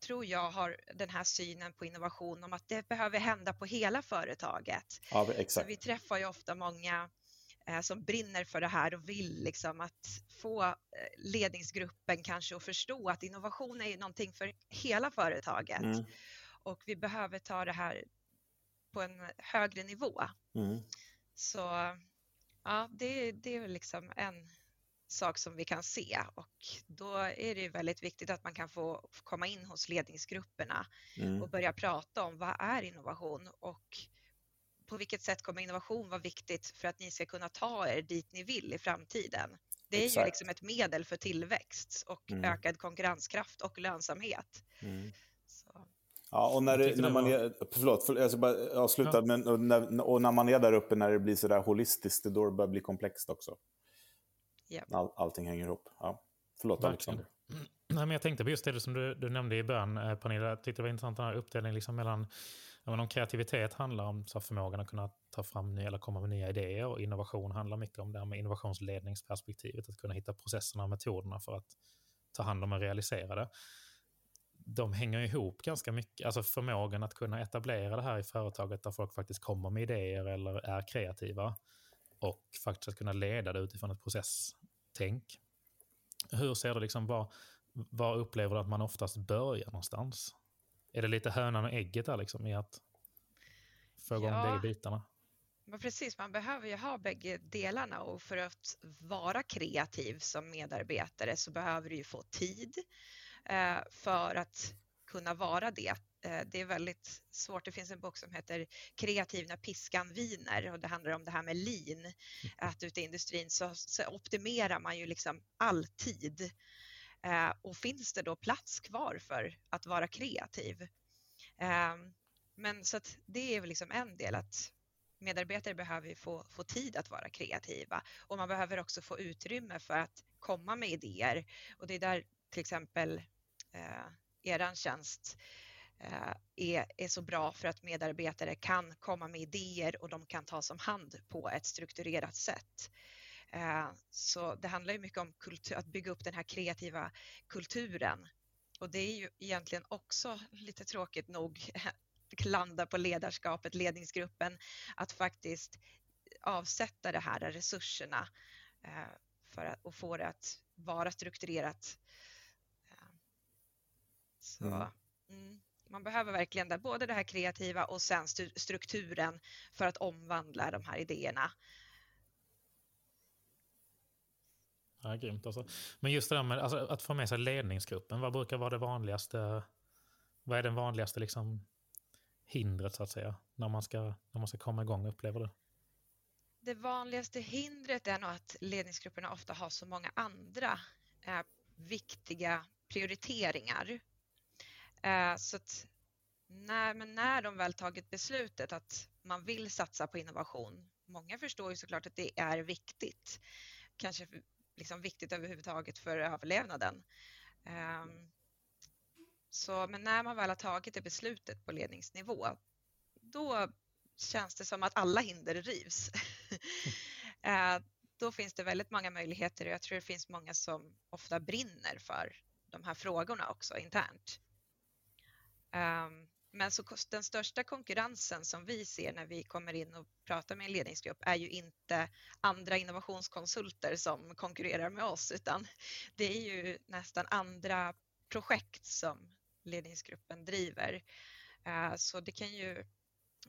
tror 0.05 0.25
jag 0.25 0.51
har 0.51 0.77
den 0.93 1.09
här 1.09 1.23
synen 1.23 1.73
på 1.73 1.85
innovation 1.85 2.43
om 2.43 2.53
att 2.53 2.67
det 2.67 2.87
behöver 2.87 3.19
hända 3.19 3.53
på 3.53 3.65
hela 3.65 4.01
företaget. 4.01 5.01
Ja, 5.11 5.27
exakt. 5.33 5.51
Så 5.51 5.67
vi 5.67 5.77
träffar 5.77 6.17
ju 6.17 6.25
ofta 6.25 6.55
många 6.55 7.09
som 7.81 8.03
brinner 8.03 8.43
för 8.43 8.61
det 8.61 8.67
här 8.67 8.93
och 8.93 9.09
vill 9.09 9.43
liksom 9.43 9.81
att 9.81 10.21
få 10.41 10.63
eh, 10.63 10.73
ledningsgruppen 11.17 12.23
kanske 12.23 12.55
att 12.55 12.63
förstå 12.63 13.09
att 13.09 13.23
innovation 13.23 13.81
är 13.81 13.97
någonting 13.97 14.33
för 14.33 14.53
hela 14.69 15.11
företaget. 15.11 15.81
Mm. 15.81 16.05
Och 16.63 16.81
vi 16.85 16.95
behöver 16.95 17.39
ta 17.39 17.65
det 17.65 17.71
här 17.71 18.03
på 18.91 19.01
en 19.01 19.29
högre 19.37 19.83
nivå. 19.83 20.23
Mm. 20.55 20.79
Så 21.33 21.59
ja, 22.63 22.89
det, 22.91 23.31
det 23.31 23.55
är 23.55 23.67
liksom 23.67 24.11
en 24.15 24.49
sak 25.07 25.37
som 25.37 25.55
vi 25.55 25.65
kan 25.65 25.83
se 25.83 26.19
och 26.35 26.65
då 26.87 27.15
är 27.17 27.55
det 27.55 27.69
väldigt 27.69 28.03
viktigt 28.03 28.29
att 28.29 28.43
man 28.43 28.53
kan 28.53 28.69
få 28.69 29.09
komma 29.23 29.47
in 29.47 29.65
hos 29.65 29.89
ledningsgrupperna 29.89 30.87
mm. 31.17 31.41
och 31.41 31.49
börja 31.49 31.73
prata 31.73 32.23
om 32.23 32.37
vad 32.37 32.55
är 32.59 32.81
innovation 32.81 33.49
och 33.59 33.97
på 34.87 34.97
vilket 34.97 35.21
sätt 35.21 35.41
kommer 35.41 35.61
innovation 35.61 36.09
vara 36.09 36.21
viktigt 36.21 36.67
för 36.67 36.87
att 36.87 36.99
ni 36.99 37.11
ska 37.11 37.25
kunna 37.25 37.49
ta 37.49 37.87
er 37.87 38.01
dit 38.01 38.31
ni 38.31 38.43
vill 38.43 38.73
i 38.73 38.77
framtiden? 38.77 39.57
Det 39.89 39.97
är 39.97 40.05
Exakt. 40.05 40.25
ju 40.25 40.25
liksom 40.25 40.49
ett 40.49 40.61
medel 40.61 41.05
för 41.05 41.17
tillväxt 41.17 42.03
och 42.07 42.31
mm. 42.31 42.43
ökad 42.43 42.77
konkurrenskraft 42.77 43.61
och 43.61 43.79
lönsamhet. 43.79 44.63
Mm. 44.79 45.11
Ja, 46.31 46.55
och 46.55 46.63
när, 46.63 46.77
det, 46.77 47.01
när 47.01 47.09
man 47.09 47.27
är, 47.27 47.53
förlåt, 47.71 48.05
jag 48.07 48.31
ska 48.31 48.39
bara 48.39 48.79
avsluta, 48.79 49.17
ja. 49.17 49.21
men, 49.21 49.47
och 49.47 49.59
när, 49.59 50.01
och 50.01 50.21
när 50.21 50.31
man 50.31 50.49
är 50.49 50.59
där 50.59 50.73
uppe 50.73 50.95
när 50.95 51.11
det 51.11 51.19
blir 51.19 51.35
så 51.35 51.47
där 51.47 51.59
holistiskt, 51.59 52.23
det 52.23 52.29
då 52.29 52.45
det 52.45 52.51
börjar 52.51 52.69
bli 52.69 52.81
komplext 52.81 53.29
också. 53.29 53.57
Yep. 54.69 54.93
All, 54.93 55.09
allting 55.15 55.47
hänger 55.47 55.65
ihop. 55.65 55.89
Ja. 55.99 56.23
Förlåt 56.61 56.83
Verkligen. 56.83 56.91
Alexander. 56.91 57.25
Nej, 57.87 58.05
men 58.05 58.11
jag 58.11 58.21
tänkte 58.21 58.43
på 58.43 58.49
just 58.49 58.65
det 58.65 58.79
som 58.79 58.93
du, 58.93 59.15
du 59.15 59.29
nämnde 59.29 59.55
i 59.55 59.63
början, 59.63 59.97
eh, 59.97 60.15
Pernilla. 60.15 60.45
Jag 60.45 60.63
tyckte 60.63 60.81
det 60.81 60.83
var 60.83 60.89
intressant 60.89 61.17
den 61.17 61.25
här 61.25 61.33
uppdelningen 61.33 61.75
liksom 61.75 61.95
mellan 61.95 62.27
men 62.91 62.99
om 62.99 63.07
kreativitet 63.07 63.73
handlar 63.73 64.05
om 64.05 64.27
så 64.27 64.39
förmågan 64.39 64.79
att 64.79 64.87
kunna 64.87 65.09
ta 65.29 65.43
fram 65.43 65.75
nya 65.75 65.87
eller 65.87 65.97
komma 65.97 66.21
med 66.21 66.29
nya 66.29 66.49
idéer 66.49 66.85
och 66.85 66.99
innovation 67.01 67.51
handlar 67.51 67.77
mycket 67.77 67.99
om 67.99 68.11
det 68.11 68.19
här 68.19 68.25
med 68.25 68.39
innovationsledningsperspektivet, 68.39 69.89
att 69.89 69.97
kunna 69.97 70.13
hitta 70.13 70.33
processerna 70.33 70.83
och 70.83 70.89
metoderna 70.89 71.39
för 71.39 71.55
att 71.55 71.77
ta 72.31 72.43
hand 72.43 72.63
om 72.63 72.73
och 72.73 72.79
realisera 72.79 73.35
det. 73.35 73.49
De 74.57 74.93
hänger 74.93 75.19
ihop 75.19 75.61
ganska 75.61 75.91
mycket, 75.91 76.25
alltså 76.25 76.43
förmågan 76.43 77.03
att 77.03 77.13
kunna 77.13 77.41
etablera 77.41 77.95
det 77.95 78.01
här 78.01 78.19
i 78.19 78.23
företaget 78.23 78.83
där 78.83 78.91
folk 78.91 79.13
faktiskt 79.13 79.41
kommer 79.41 79.69
med 79.69 79.83
idéer 79.83 80.25
eller 80.25 80.65
är 80.65 80.87
kreativa 80.87 81.55
och 82.19 82.43
faktiskt 82.63 82.89
att 82.89 82.97
kunna 82.97 83.13
leda 83.13 83.53
det 83.53 83.59
utifrån 83.59 83.91
ett 83.91 84.01
processtänk. 84.01 85.39
Hur 86.31 86.53
ser 86.53 86.73
du 86.73 86.79
liksom, 86.79 87.07
var, 87.07 87.31
var 87.73 88.15
upplever 88.15 88.55
du 88.55 88.61
att 88.61 88.69
man 88.69 88.81
oftast 88.81 89.17
börjar 89.17 89.65
någonstans? 89.65 90.35
Är 90.95 91.01
det 91.01 91.07
lite 91.07 91.29
hönan 91.29 91.65
och 91.65 91.73
ägget 91.73 92.05
där 92.05 92.17
liksom 92.17 92.45
i 92.45 92.53
att 92.53 92.81
få 93.97 94.15
igång 94.15 94.29
ja. 94.29 94.43
bägge 94.43 94.73
bitarna? 94.73 95.05
Men 95.65 95.79
precis, 95.79 96.17
man 96.17 96.31
behöver 96.31 96.67
ju 96.67 96.75
ha 96.75 96.97
bägge 96.97 97.37
delarna 97.37 98.01
och 98.01 98.21
för 98.21 98.37
att 98.37 98.77
vara 98.99 99.43
kreativ 99.43 100.19
som 100.19 100.49
medarbetare 100.49 101.37
så 101.37 101.51
behöver 101.51 101.89
du 101.89 101.95
ju 101.95 102.03
få 102.03 102.23
tid 102.23 102.73
eh, 103.45 103.77
för 103.89 104.35
att 104.35 104.73
kunna 105.05 105.33
vara 105.33 105.71
det. 105.71 105.93
Eh, 106.25 106.41
det 106.45 106.61
är 106.61 106.65
väldigt 106.65 107.21
svårt. 107.31 107.65
Det 107.65 107.71
finns 107.71 107.91
en 107.91 107.99
bok 107.99 108.17
som 108.17 108.31
heter 108.31 108.65
Kreativ 108.95 109.47
när 109.47 109.57
piskan 109.57 110.13
viner 110.13 110.71
och 110.71 110.79
det 110.79 110.87
handlar 110.87 111.11
om 111.11 111.25
det 111.25 111.31
här 111.31 111.43
med 111.43 111.55
lean. 111.55 112.13
Att 112.57 112.83
ute 112.83 113.01
i 113.01 113.03
industrin 113.03 113.49
så, 113.49 113.71
så 113.75 114.07
optimerar 114.07 114.79
man 114.79 114.97
ju 114.97 115.05
liksom 115.05 115.41
alltid 115.57 116.51
Eh, 117.25 117.53
och 117.61 117.77
finns 117.77 118.13
det 118.13 118.21
då 118.21 118.35
plats 118.35 118.79
kvar 118.79 119.17
för 119.19 119.57
att 119.69 119.85
vara 119.85 120.07
kreativ? 120.07 120.81
Eh, 121.57 121.95
men 122.55 122.85
så 122.85 122.97
att 122.97 123.17
det 123.25 123.55
är 123.55 123.61
väl 123.61 123.69
liksom 123.69 123.91
en 123.91 124.17
del 124.17 124.35
att 124.35 124.71
medarbetare 125.19 125.75
behöver 125.75 126.15
få, 126.15 126.45
få 126.49 126.63
tid 126.63 126.97
att 126.97 127.09
vara 127.09 127.29
kreativa 127.29 128.03
och 128.27 128.37
man 128.37 128.47
behöver 128.47 128.79
också 128.79 129.01
få 129.01 129.19
utrymme 129.19 129.79
för 129.79 129.97
att 129.97 130.23
komma 130.39 130.75
med 130.75 130.89
idéer 130.89 131.45
och 131.77 131.87
det 131.87 131.95
är 131.95 131.99
där 131.99 132.23
till 132.49 132.61
exempel 132.61 133.21
eh, 133.71 134.07
eran 134.43 134.75
tjänst 134.75 135.37
eh, 135.99 136.33
är, 136.55 136.85
är 136.97 137.07
så 137.07 137.21
bra 137.21 137.51
för 137.51 137.67
att 137.67 137.83
medarbetare 137.83 138.55
kan 138.55 138.95
komma 138.99 139.27
med 139.27 139.41
idéer 139.41 140.01
och 140.01 140.09
de 140.09 140.25
kan 140.25 140.45
tas 140.45 140.71
om 140.71 140.79
hand 140.79 141.15
på 141.29 141.49
ett 141.49 141.65
strukturerat 141.65 142.35
sätt. 142.35 142.91
Eh, 143.55 143.91
så 144.09 144.55
det 144.55 144.67
handlar 144.67 144.93
ju 144.93 144.99
mycket 144.99 145.17
om 145.17 145.33
kultur, 145.33 145.75
att 145.75 145.85
bygga 145.85 146.11
upp 146.11 146.23
den 146.23 146.33
här 146.33 146.43
kreativa 146.43 147.11
kulturen. 147.47 148.27
Och 148.79 148.89
det 148.89 148.99
är 148.99 149.15
ju 149.15 149.29
egentligen 149.39 149.83
också 149.87 150.39
lite 150.51 150.85
tråkigt 150.85 151.27
nog 151.27 151.71
landa 152.45 152.85
på 152.85 152.97
ledarskapet, 152.97 153.75
ledningsgruppen, 153.75 154.57
att 154.95 155.11
faktiskt 155.11 155.79
avsätta 156.41 157.11
de 157.11 157.19
här 157.19 157.39
resurserna 157.39 158.27
eh, 158.81 159.07
för 159.45 159.65
att 159.65 159.95
få 159.95 160.17
det 160.17 160.27
att 160.27 160.59
vara 160.75 161.11
strukturerat. 161.11 161.97
Eh, 162.91 163.07
så, 164.39 164.65
mm. 164.65 164.87
Mm, 165.29 165.61
man 165.89 166.03
behöver 166.03 166.31
verkligen 166.31 166.69
det, 166.69 166.77
både 166.77 167.05
det 167.05 167.13
här 167.13 167.23
kreativa 167.23 167.85
och 167.85 168.01
sen 168.01 168.27
strukturen 168.55 169.39
för 169.73 169.85
att 169.85 169.97
omvandla 169.97 170.71
de 170.71 170.83
här 170.83 170.97
idéerna. 170.97 171.51
Ja, 175.05 175.15
grymt 175.15 175.45
alltså. 175.45 175.65
Men 175.99 176.11
just 176.11 176.29
det 176.29 176.35
där 176.35 176.43
med 176.43 176.59
alltså, 176.59 176.77
att 176.77 177.01
få 177.01 177.13
med 177.13 177.29
sig 177.29 177.37
ledningsgruppen, 177.37 178.21
vad 178.21 178.33
brukar 178.33 178.57
vara 178.57 178.69
det 178.69 178.77
vanligaste? 178.77 179.63
Vad 180.43 180.59
är 180.59 180.63
det 180.63 180.69
vanligaste 180.69 181.19
liksom, 181.19 181.65
hindret 182.45 182.95
så 182.95 183.03
att 183.03 183.09
säga, 183.09 183.35
när 183.55 183.69
man, 183.69 183.81
ska, 183.81 184.01
när 184.01 184.39
man 184.39 184.47
ska 184.47 184.57
komma 184.57 184.81
igång, 184.81 185.07
upplever 185.07 185.39
du? 185.39 185.49
Det 186.59 186.73
vanligaste 186.73 187.39
hindret 187.39 188.07
är 188.07 188.19
nog 188.19 188.29
att 188.29 188.55
ledningsgrupperna 188.61 189.31
ofta 189.31 189.53
har 189.53 189.69
så 189.69 189.85
många 189.85 190.11
andra 190.13 190.79
eh, 191.21 191.41
viktiga 191.75 192.65
prioriteringar. 192.87 193.99
Eh, 195.01 195.35
så 195.35 195.55
att 195.55 195.87
när, 196.47 196.93
men 196.93 197.15
när 197.15 197.41
de 197.41 197.57
väl 197.57 197.73
tagit 197.73 198.09
beslutet 198.09 198.73
att 198.73 199.09
man 199.21 199.43
vill 199.43 199.71
satsa 199.71 200.07
på 200.07 200.17
innovation, 200.17 200.89
många 201.05 201.37
förstår 201.37 201.69
ju 201.69 201.75
såklart 201.75 202.05
att 202.05 202.15
det 202.15 202.39
är 202.39 202.57
viktigt, 202.57 203.39
kanske 203.97 204.27
liksom 204.75 205.01
viktigt 205.01 205.33
överhuvudtaget 205.33 205.97
för 205.97 206.17
överlevnaden. 206.17 207.03
Um, 207.65 208.31
så, 209.49 209.87
men 209.87 210.03
när 210.03 210.23
man 210.23 210.35
väl 210.35 210.49
har 210.49 210.55
tagit 210.55 210.93
det 210.93 211.01
beslutet 211.01 211.65
på 211.65 211.71
ledningsnivå, 211.71 212.47
då 213.21 213.67
känns 214.17 214.55
det 214.55 214.65
som 214.65 214.83
att 214.83 214.97
alla 214.97 215.21
hinder 215.21 215.61
rivs. 215.61 216.11
uh, 217.47 217.85
då 218.17 218.31
finns 218.31 218.53
det 218.53 218.63
väldigt 218.63 218.91
många 218.91 219.09
möjligheter 219.09 219.65
och 219.65 219.71
jag 219.71 219.81
tror 219.81 219.95
det 219.95 220.01
finns 220.01 220.29
många 220.29 220.53
som 220.53 220.97
ofta 221.09 221.39
brinner 221.39 221.97
för 221.99 222.35
de 222.65 222.83
här 222.83 222.93
frågorna 222.93 223.49
också 223.49 223.77
internt. 223.77 224.39
Um, 225.75 226.27
men 226.55 226.71
så 226.71 226.83
den 227.09 227.23
största 227.23 227.63
konkurrensen 227.63 228.45
som 228.45 228.65
vi 228.65 228.85
ser 228.85 229.13
när 229.13 229.25
vi 229.25 229.43
kommer 229.43 229.73
in 229.73 229.93
och 229.93 230.07
pratar 230.25 230.55
med 230.55 230.65
en 230.65 230.71
ledningsgrupp 230.71 231.17
är 231.21 231.35
ju 231.35 231.49
inte 231.49 232.09
andra 232.41 232.77
innovationskonsulter 232.77 233.95
som 233.95 234.35
konkurrerar 234.35 234.89
med 234.89 235.03
oss 235.03 235.31
utan 235.31 235.67
det 236.15 236.37
är 236.37 236.41
ju 236.41 236.77
nästan 236.85 237.25
andra 237.29 237.93
projekt 238.29 238.85
som 238.85 239.35
ledningsgruppen 239.63 240.45
driver. 240.45 241.03
Eh, 241.65 241.95
så 241.95 242.19
det 242.19 242.31
kan 242.31 242.53
ju 242.53 242.85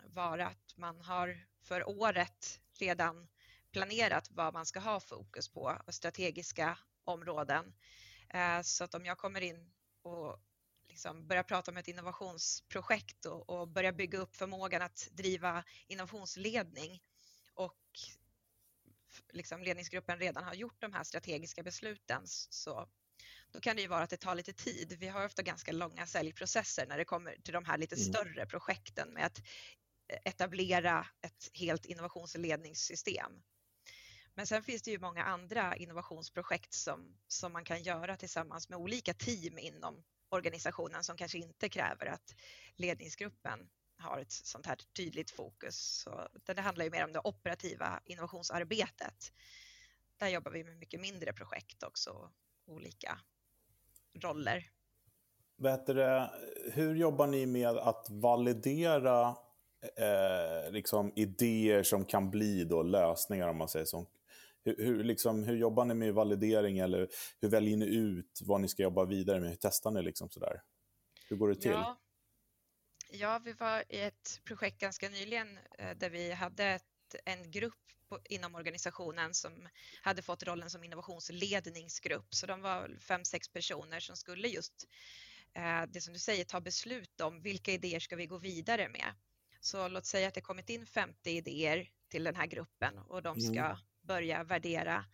vara 0.04 0.46
att 0.46 0.76
man 0.76 1.00
har 1.00 1.46
för 1.62 1.88
året 1.88 2.60
redan 2.78 3.28
planerat 3.70 4.30
vad 4.30 4.54
man 4.54 4.66
ska 4.66 4.80
ha 4.80 5.00
fokus 5.00 5.48
på 5.48 5.82
och 5.86 5.94
strategiska 5.94 6.78
områden. 7.04 7.74
Eh, 8.28 8.62
så 8.62 8.84
att 8.84 8.94
om 8.94 9.04
jag 9.04 9.18
kommer 9.18 9.40
in 9.40 9.72
och 10.02 10.40
liksom 10.96 11.26
börja 11.26 11.42
prata 11.42 11.70
om 11.70 11.76
ett 11.76 11.88
innovationsprojekt 11.88 13.26
och, 13.26 13.50
och 13.50 13.68
börja 13.68 13.92
bygga 13.92 14.18
upp 14.18 14.36
förmågan 14.36 14.82
att 14.82 15.08
driva 15.12 15.64
innovationsledning 15.86 17.02
och 17.54 17.78
liksom 19.32 19.62
ledningsgruppen 19.62 20.18
redan 20.18 20.44
har 20.44 20.54
gjort 20.54 20.80
de 20.80 20.92
här 20.92 21.04
strategiska 21.04 21.62
besluten 21.62 22.22
så 22.26 22.88
då 23.52 23.60
kan 23.60 23.76
det 23.76 23.82
ju 23.82 23.88
vara 23.88 24.02
att 24.02 24.10
det 24.10 24.16
tar 24.16 24.34
lite 24.34 24.52
tid. 24.52 24.96
Vi 25.00 25.08
har 25.08 25.24
ofta 25.24 25.42
ganska 25.42 25.72
långa 25.72 26.06
säljprocesser 26.06 26.86
när 26.86 26.98
det 26.98 27.04
kommer 27.04 27.36
till 27.36 27.54
de 27.54 27.64
här 27.64 27.78
lite 27.78 27.94
mm. 27.94 28.04
större 28.04 28.46
projekten 28.46 29.08
med 29.08 29.26
att 29.26 29.38
etablera 30.24 31.06
ett 31.22 31.50
helt 31.54 31.84
innovationsledningssystem. 31.84 33.32
Men 34.34 34.46
sen 34.46 34.62
finns 34.62 34.82
det 34.82 34.90
ju 34.90 34.98
många 34.98 35.24
andra 35.24 35.76
innovationsprojekt 35.76 36.74
som, 36.74 37.16
som 37.26 37.52
man 37.52 37.64
kan 37.64 37.82
göra 37.82 38.16
tillsammans 38.16 38.68
med 38.68 38.78
olika 38.78 39.14
team 39.14 39.58
inom 39.58 40.04
organisationen 40.28 41.04
som 41.04 41.16
kanske 41.16 41.38
inte 41.38 41.68
kräver 41.68 42.06
att 42.06 42.34
ledningsgruppen 42.76 43.68
har 43.98 44.18
ett 44.18 44.32
sånt 44.32 44.66
här 44.66 44.78
tydligt 44.96 45.30
fokus. 45.30 45.76
Så 45.76 46.28
det 46.54 46.60
handlar 46.60 46.84
ju 46.84 46.90
mer 46.90 47.04
om 47.04 47.12
det 47.12 47.20
operativa 47.24 48.00
innovationsarbetet. 48.04 49.32
Där 50.16 50.28
jobbar 50.28 50.50
vi 50.50 50.64
med 50.64 50.76
mycket 50.76 51.00
mindre 51.00 51.32
projekt 51.32 51.82
också, 51.82 52.30
olika 52.66 53.20
roller. 54.22 54.70
Hur 56.72 56.94
jobbar 56.94 57.26
ni 57.26 57.46
med 57.46 57.76
att 57.76 58.06
validera 58.10 59.36
eh, 59.96 60.70
liksom 60.70 61.12
idéer 61.16 61.82
som 61.82 62.04
kan 62.04 62.30
bli 62.30 62.64
då 62.64 62.82
lösningar, 62.82 63.48
om 63.48 63.56
man 63.56 63.68
säger 63.68 63.86
så, 63.86 64.06
hur, 64.66 64.76
hur, 64.78 65.04
liksom, 65.04 65.44
hur 65.44 65.56
jobbar 65.56 65.84
ni 65.84 65.94
med 65.94 66.14
validering 66.14 66.78
eller 66.78 67.08
hur 67.40 67.48
väljer 67.48 67.76
ni 67.76 67.86
ut 67.86 68.40
vad 68.42 68.60
ni 68.60 68.68
ska 68.68 68.82
jobba 68.82 69.04
vidare 69.04 69.40
med? 69.40 69.48
Hur 69.48 69.56
testar 69.60 69.90
ni 69.90 70.02
liksom 70.02 70.30
sådär? 70.30 70.62
Hur 71.28 71.36
går 71.36 71.48
det 71.48 71.54
till? 71.54 71.70
Ja, 71.70 72.00
ja 73.10 73.40
vi 73.44 73.52
var 73.52 73.84
i 73.88 74.00
ett 74.00 74.40
projekt 74.44 74.78
ganska 74.78 75.08
nyligen 75.08 75.58
eh, 75.78 75.96
där 75.96 76.10
vi 76.10 76.32
hade 76.32 76.64
ett, 76.64 77.14
en 77.24 77.50
grupp 77.50 77.74
på, 78.08 78.18
inom 78.24 78.54
organisationen 78.54 79.34
som 79.34 79.68
hade 80.02 80.22
fått 80.22 80.42
rollen 80.42 80.70
som 80.70 80.84
innovationsledningsgrupp. 80.84 82.34
Så 82.34 82.46
de 82.46 82.62
var 82.62 82.98
fem, 83.00 83.24
sex 83.24 83.48
personer 83.48 84.00
som 84.00 84.16
skulle 84.16 84.48
just 84.48 84.88
eh, 85.52 85.82
det 85.88 86.00
som 86.00 86.12
du 86.12 86.18
säger, 86.18 86.44
ta 86.44 86.60
beslut 86.60 87.20
om 87.20 87.42
vilka 87.42 87.72
idéer 87.72 88.00
ska 88.00 88.16
vi 88.16 88.26
gå 88.26 88.38
vidare 88.38 88.88
med. 88.88 89.14
Så 89.60 89.88
låt 89.88 90.06
säga 90.06 90.28
att 90.28 90.34
det 90.34 90.40
kommit 90.40 90.70
in 90.70 90.86
50 90.86 91.30
idéer 91.30 91.90
till 92.08 92.24
den 92.24 92.36
här 92.36 92.46
gruppen 92.46 92.98
och 92.98 93.22
de 93.22 93.40
ska 93.40 93.60
mm 93.60 93.76
börja 94.06 94.44
värdera. 94.44 95.04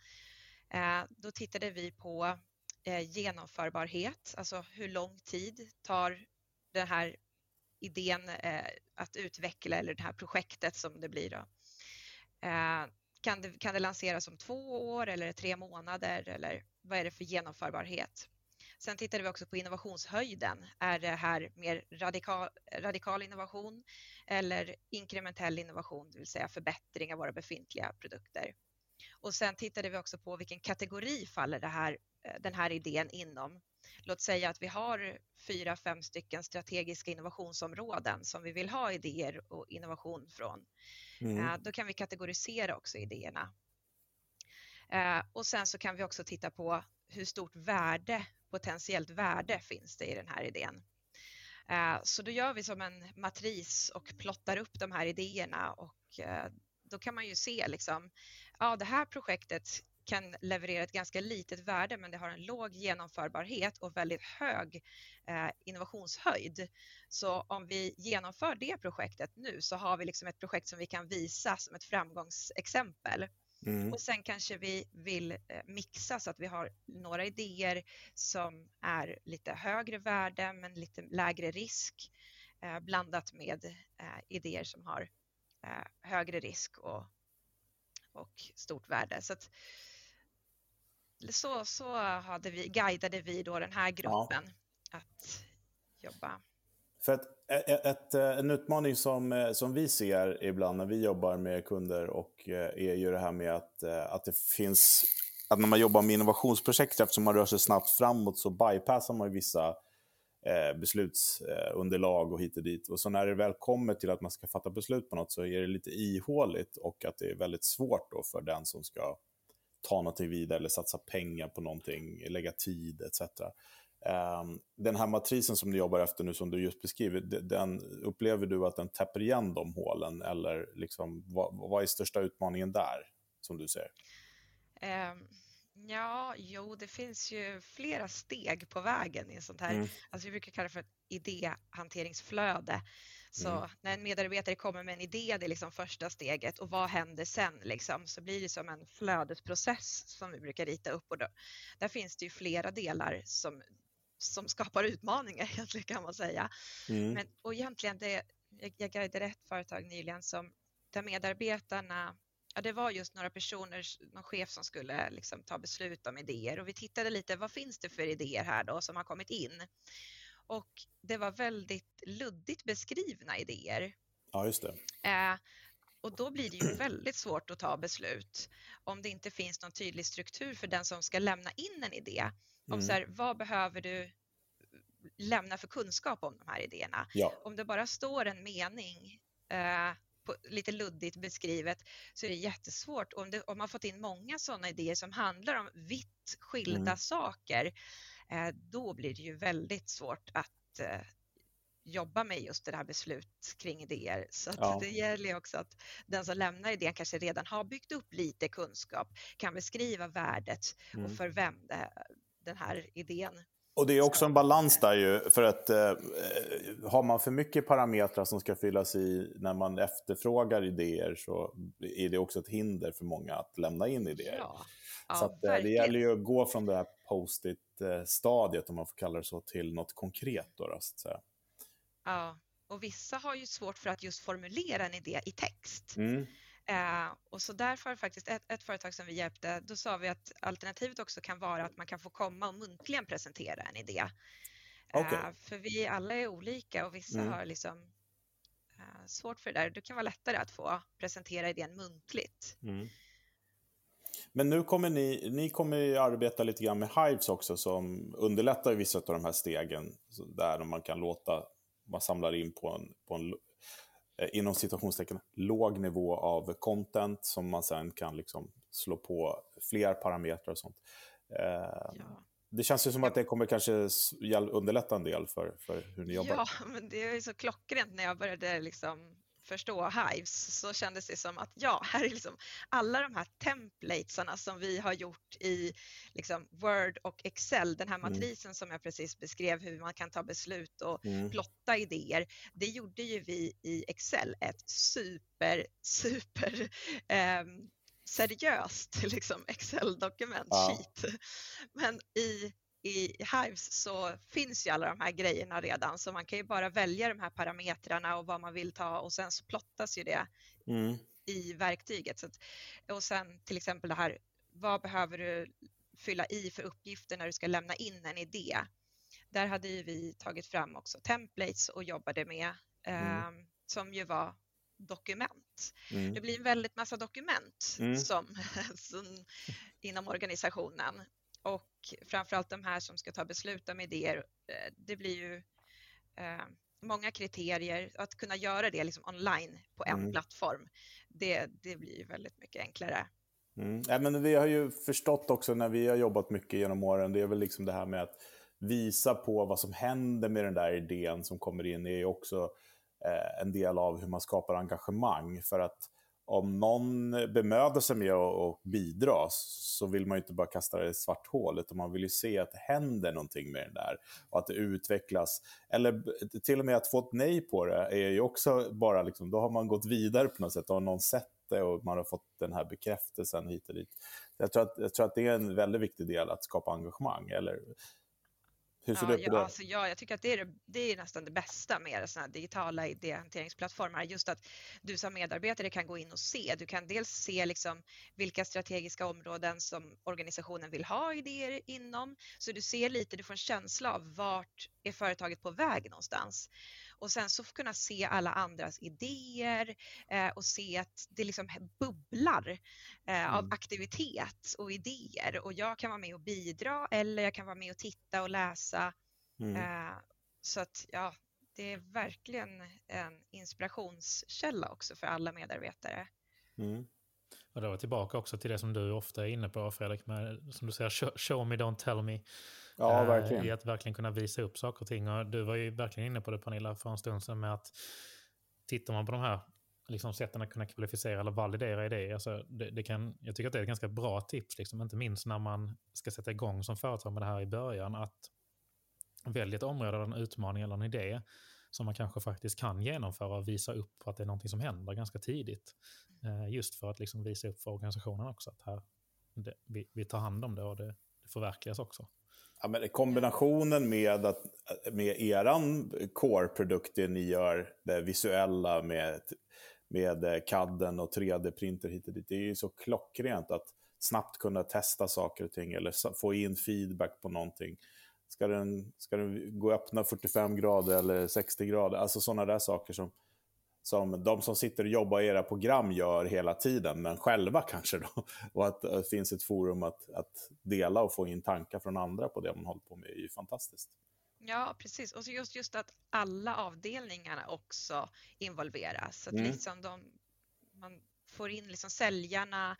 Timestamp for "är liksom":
145.45-145.71, 282.03-282.37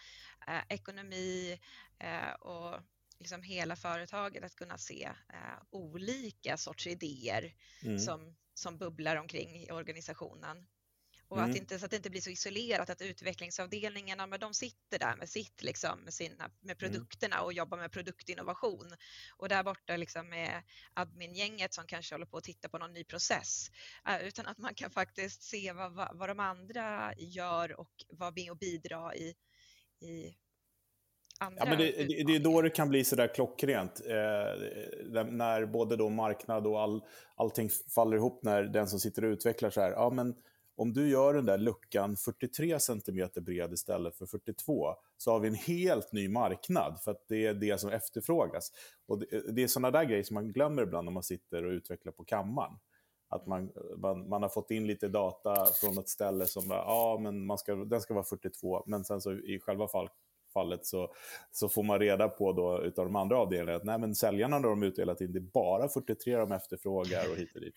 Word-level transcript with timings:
eh, 0.47 0.61
ekonomi 0.69 1.59
eh, 1.99 2.33
och 2.33 2.79
liksom 3.19 3.43
hela 3.43 3.75
företaget 3.75 4.43
att 4.43 4.55
kunna 4.55 4.77
se 4.77 5.03
eh, 5.29 5.59
olika 5.69 6.57
sorts 6.57 6.87
idéer 6.87 7.53
Mm. 7.83 7.99
som, 7.99 8.35
som 8.53 8.77
bubblar 8.77 9.15
omkring 9.15 9.55
i 9.55 9.71
organisationen. 9.71 10.67
Och 11.33 11.39
Mm. 11.39 11.51
att 11.51 11.57
inte, 11.57 11.79
så 11.79 11.85
att 11.85 11.91
det 11.91 11.97
inte 11.97 12.09
blir 12.09 12.21
så 12.21 12.29
isolerat 12.29 12.89
att 12.89 13.01
utvecklingsavdelningarna, 13.01 14.27
men 14.27 14.39
de 14.39 14.53
sitter 14.53 14.99
där 14.99 15.15
med 15.15 15.29
sitt, 15.29 15.63
liksom, 15.63 15.99
med, 15.99 16.13
sina, 16.13 16.51
med 16.61 16.77
produkterna 16.77 17.41
och 17.41 17.53
jobbar 17.53 17.77
med 17.77 17.91
produktinnovation. 17.91 18.87
Och 19.37 19.49
där 19.49 19.63
borta 19.63 19.97
liksom 19.97 20.33
är 20.33 20.63
admin-gänget 20.93 21.73
som 21.73 21.85
kanske 21.87 22.15
håller 22.15 22.25
på 22.25 22.37
att 22.37 22.43
titta 22.43 22.69
på 22.69 22.77
någon 22.77 22.93
ny 22.93 23.03
process. 23.03 23.67
Eh, 24.07 24.27
utan 24.27 24.45
att 24.45 24.57
man 24.57 24.73
kan 24.75 24.91
faktiskt 24.91 25.43
se 25.43 25.71
vad, 25.73 25.93
vad, 25.95 26.17
vad 26.17 26.29
de 26.29 26.39
andra 26.39 27.13
gör 27.17 27.79
och 27.79 27.91
vara 28.09 28.31
med 28.31 28.51
och 28.51 28.57
bidra 28.57 29.15
i, 29.15 29.33
i 30.01 30.35
Ja, 31.39 31.49
men 31.65 31.77
det, 31.77 31.91
det, 31.91 32.23
det 32.23 32.35
är 32.35 32.39
då 32.39 32.61
det 32.61 32.69
kan 32.69 32.89
bli 32.89 33.03
sådär 33.03 33.35
klockrent. 33.35 34.01
Eh, 34.05 34.13
där- 34.13 35.31
när 35.31 35.65
både 35.65 35.95
då 35.95 36.09
marknad 36.09 36.67
och 36.67 36.81
all, 36.81 37.01
allting 37.35 37.69
faller 37.95 38.17
ihop 38.17 38.43
när 38.43 38.63
den 38.63 38.87
som 38.87 38.99
sitter 38.99 39.23
och 39.25 39.29
utvecklar 39.31 39.69
så 39.69 39.81
här. 39.81 39.91
Ja, 39.91 40.09
men 40.09 40.35
om 40.75 40.93
du 40.93 41.09
gör 41.09 41.33
den 41.33 41.45
där 41.45 41.57
luckan 41.57 42.15
43 42.15 42.79
cm 42.79 43.29
bred 43.35 43.73
istället 43.73 44.15
för 44.15 44.25
42 44.25 44.95
så 45.17 45.31
har 45.31 45.39
vi 45.39 45.47
en 45.47 45.55
helt 45.55 46.11
ny 46.11 46.29
marknad 46.29 47.01
för 47.03 47.11
att 47.11 47.25
det 47.27 47.45
är 47.45 47.53
det 47.53 47.79
som 47.79 47.89
efterfrågas. 47.89 48.71
Och 49.07 49.19
det, 49.19 49.55
det 49.55 49.63
är 49.63 49.67
sådana 49.67 49.91
där 49.91 50.03
grejer 50.03 50.23
som 50.23 50.33
man 50.33 50.51
glömmer 50.51 50.83
ibland 50.83 51.05
när 51.05 51.11
man 51.11 51.23
sitter 51.23 51.65
och 51.65 51.71
utvecklar 51.71 52.11
på 52.11 52.23
kammaren. 52.23 52.73
Att 53.29 53.47
man, 53.47 53.71
man, 53.97 54.29
man 54.29 54.41
har 54.41 54.49
fått 54.49 54.71
in 54.71 54.87
lite 54.87 55.07
data 55.07 55.65
från 55.81 55.97
ett 55.97 56.09
ställe 56.09 56.45
som 56.45 56.67
bara, 56.67 56.79
ja, 56.79 57.19
men 57.21 57.45
man 57.45 57.57
ska, 57.57 57.75
den 57.75 58.01
ska 58.01 58.13
vara 58.13 58.23
42, 58.23 58.83
men 58.85 59.05
sen 59.05 59.21
så 59.21 59.33
i 59.33 59.59
själva 59.59 59.87
fall, 59.87 60.09
fallet 60.53 60.85
så, 60.85 61.13
så 61.51 61.69
får 61.69 61.83
man 61.83 61.99
reda 61.99 62.29
på 62.29 62.53
då 62.53 62.83
utav 62.83 63.05
de 63.05 63.15
andra 63.15 63.37
avdelningarna 63.37 63.77
att 63.77 63.83
nej, 63.83 63.99
men 63.99 64.15
säljarna 64.15 64.59
när 64.59 64.69
de 64.69 64.83
utdelat 64.83 65.21
in, 65.21 65.33
det 65.33 65.39
är 65.39 65.51
bara 65.53 65.89
43 65.89 66.35
de 66.35 66.51
efterfrågar 66.51 67.31
och 67.31 67.37
hit 67.37 67.55
och 67.55 67.61
dit. 67.61 67.75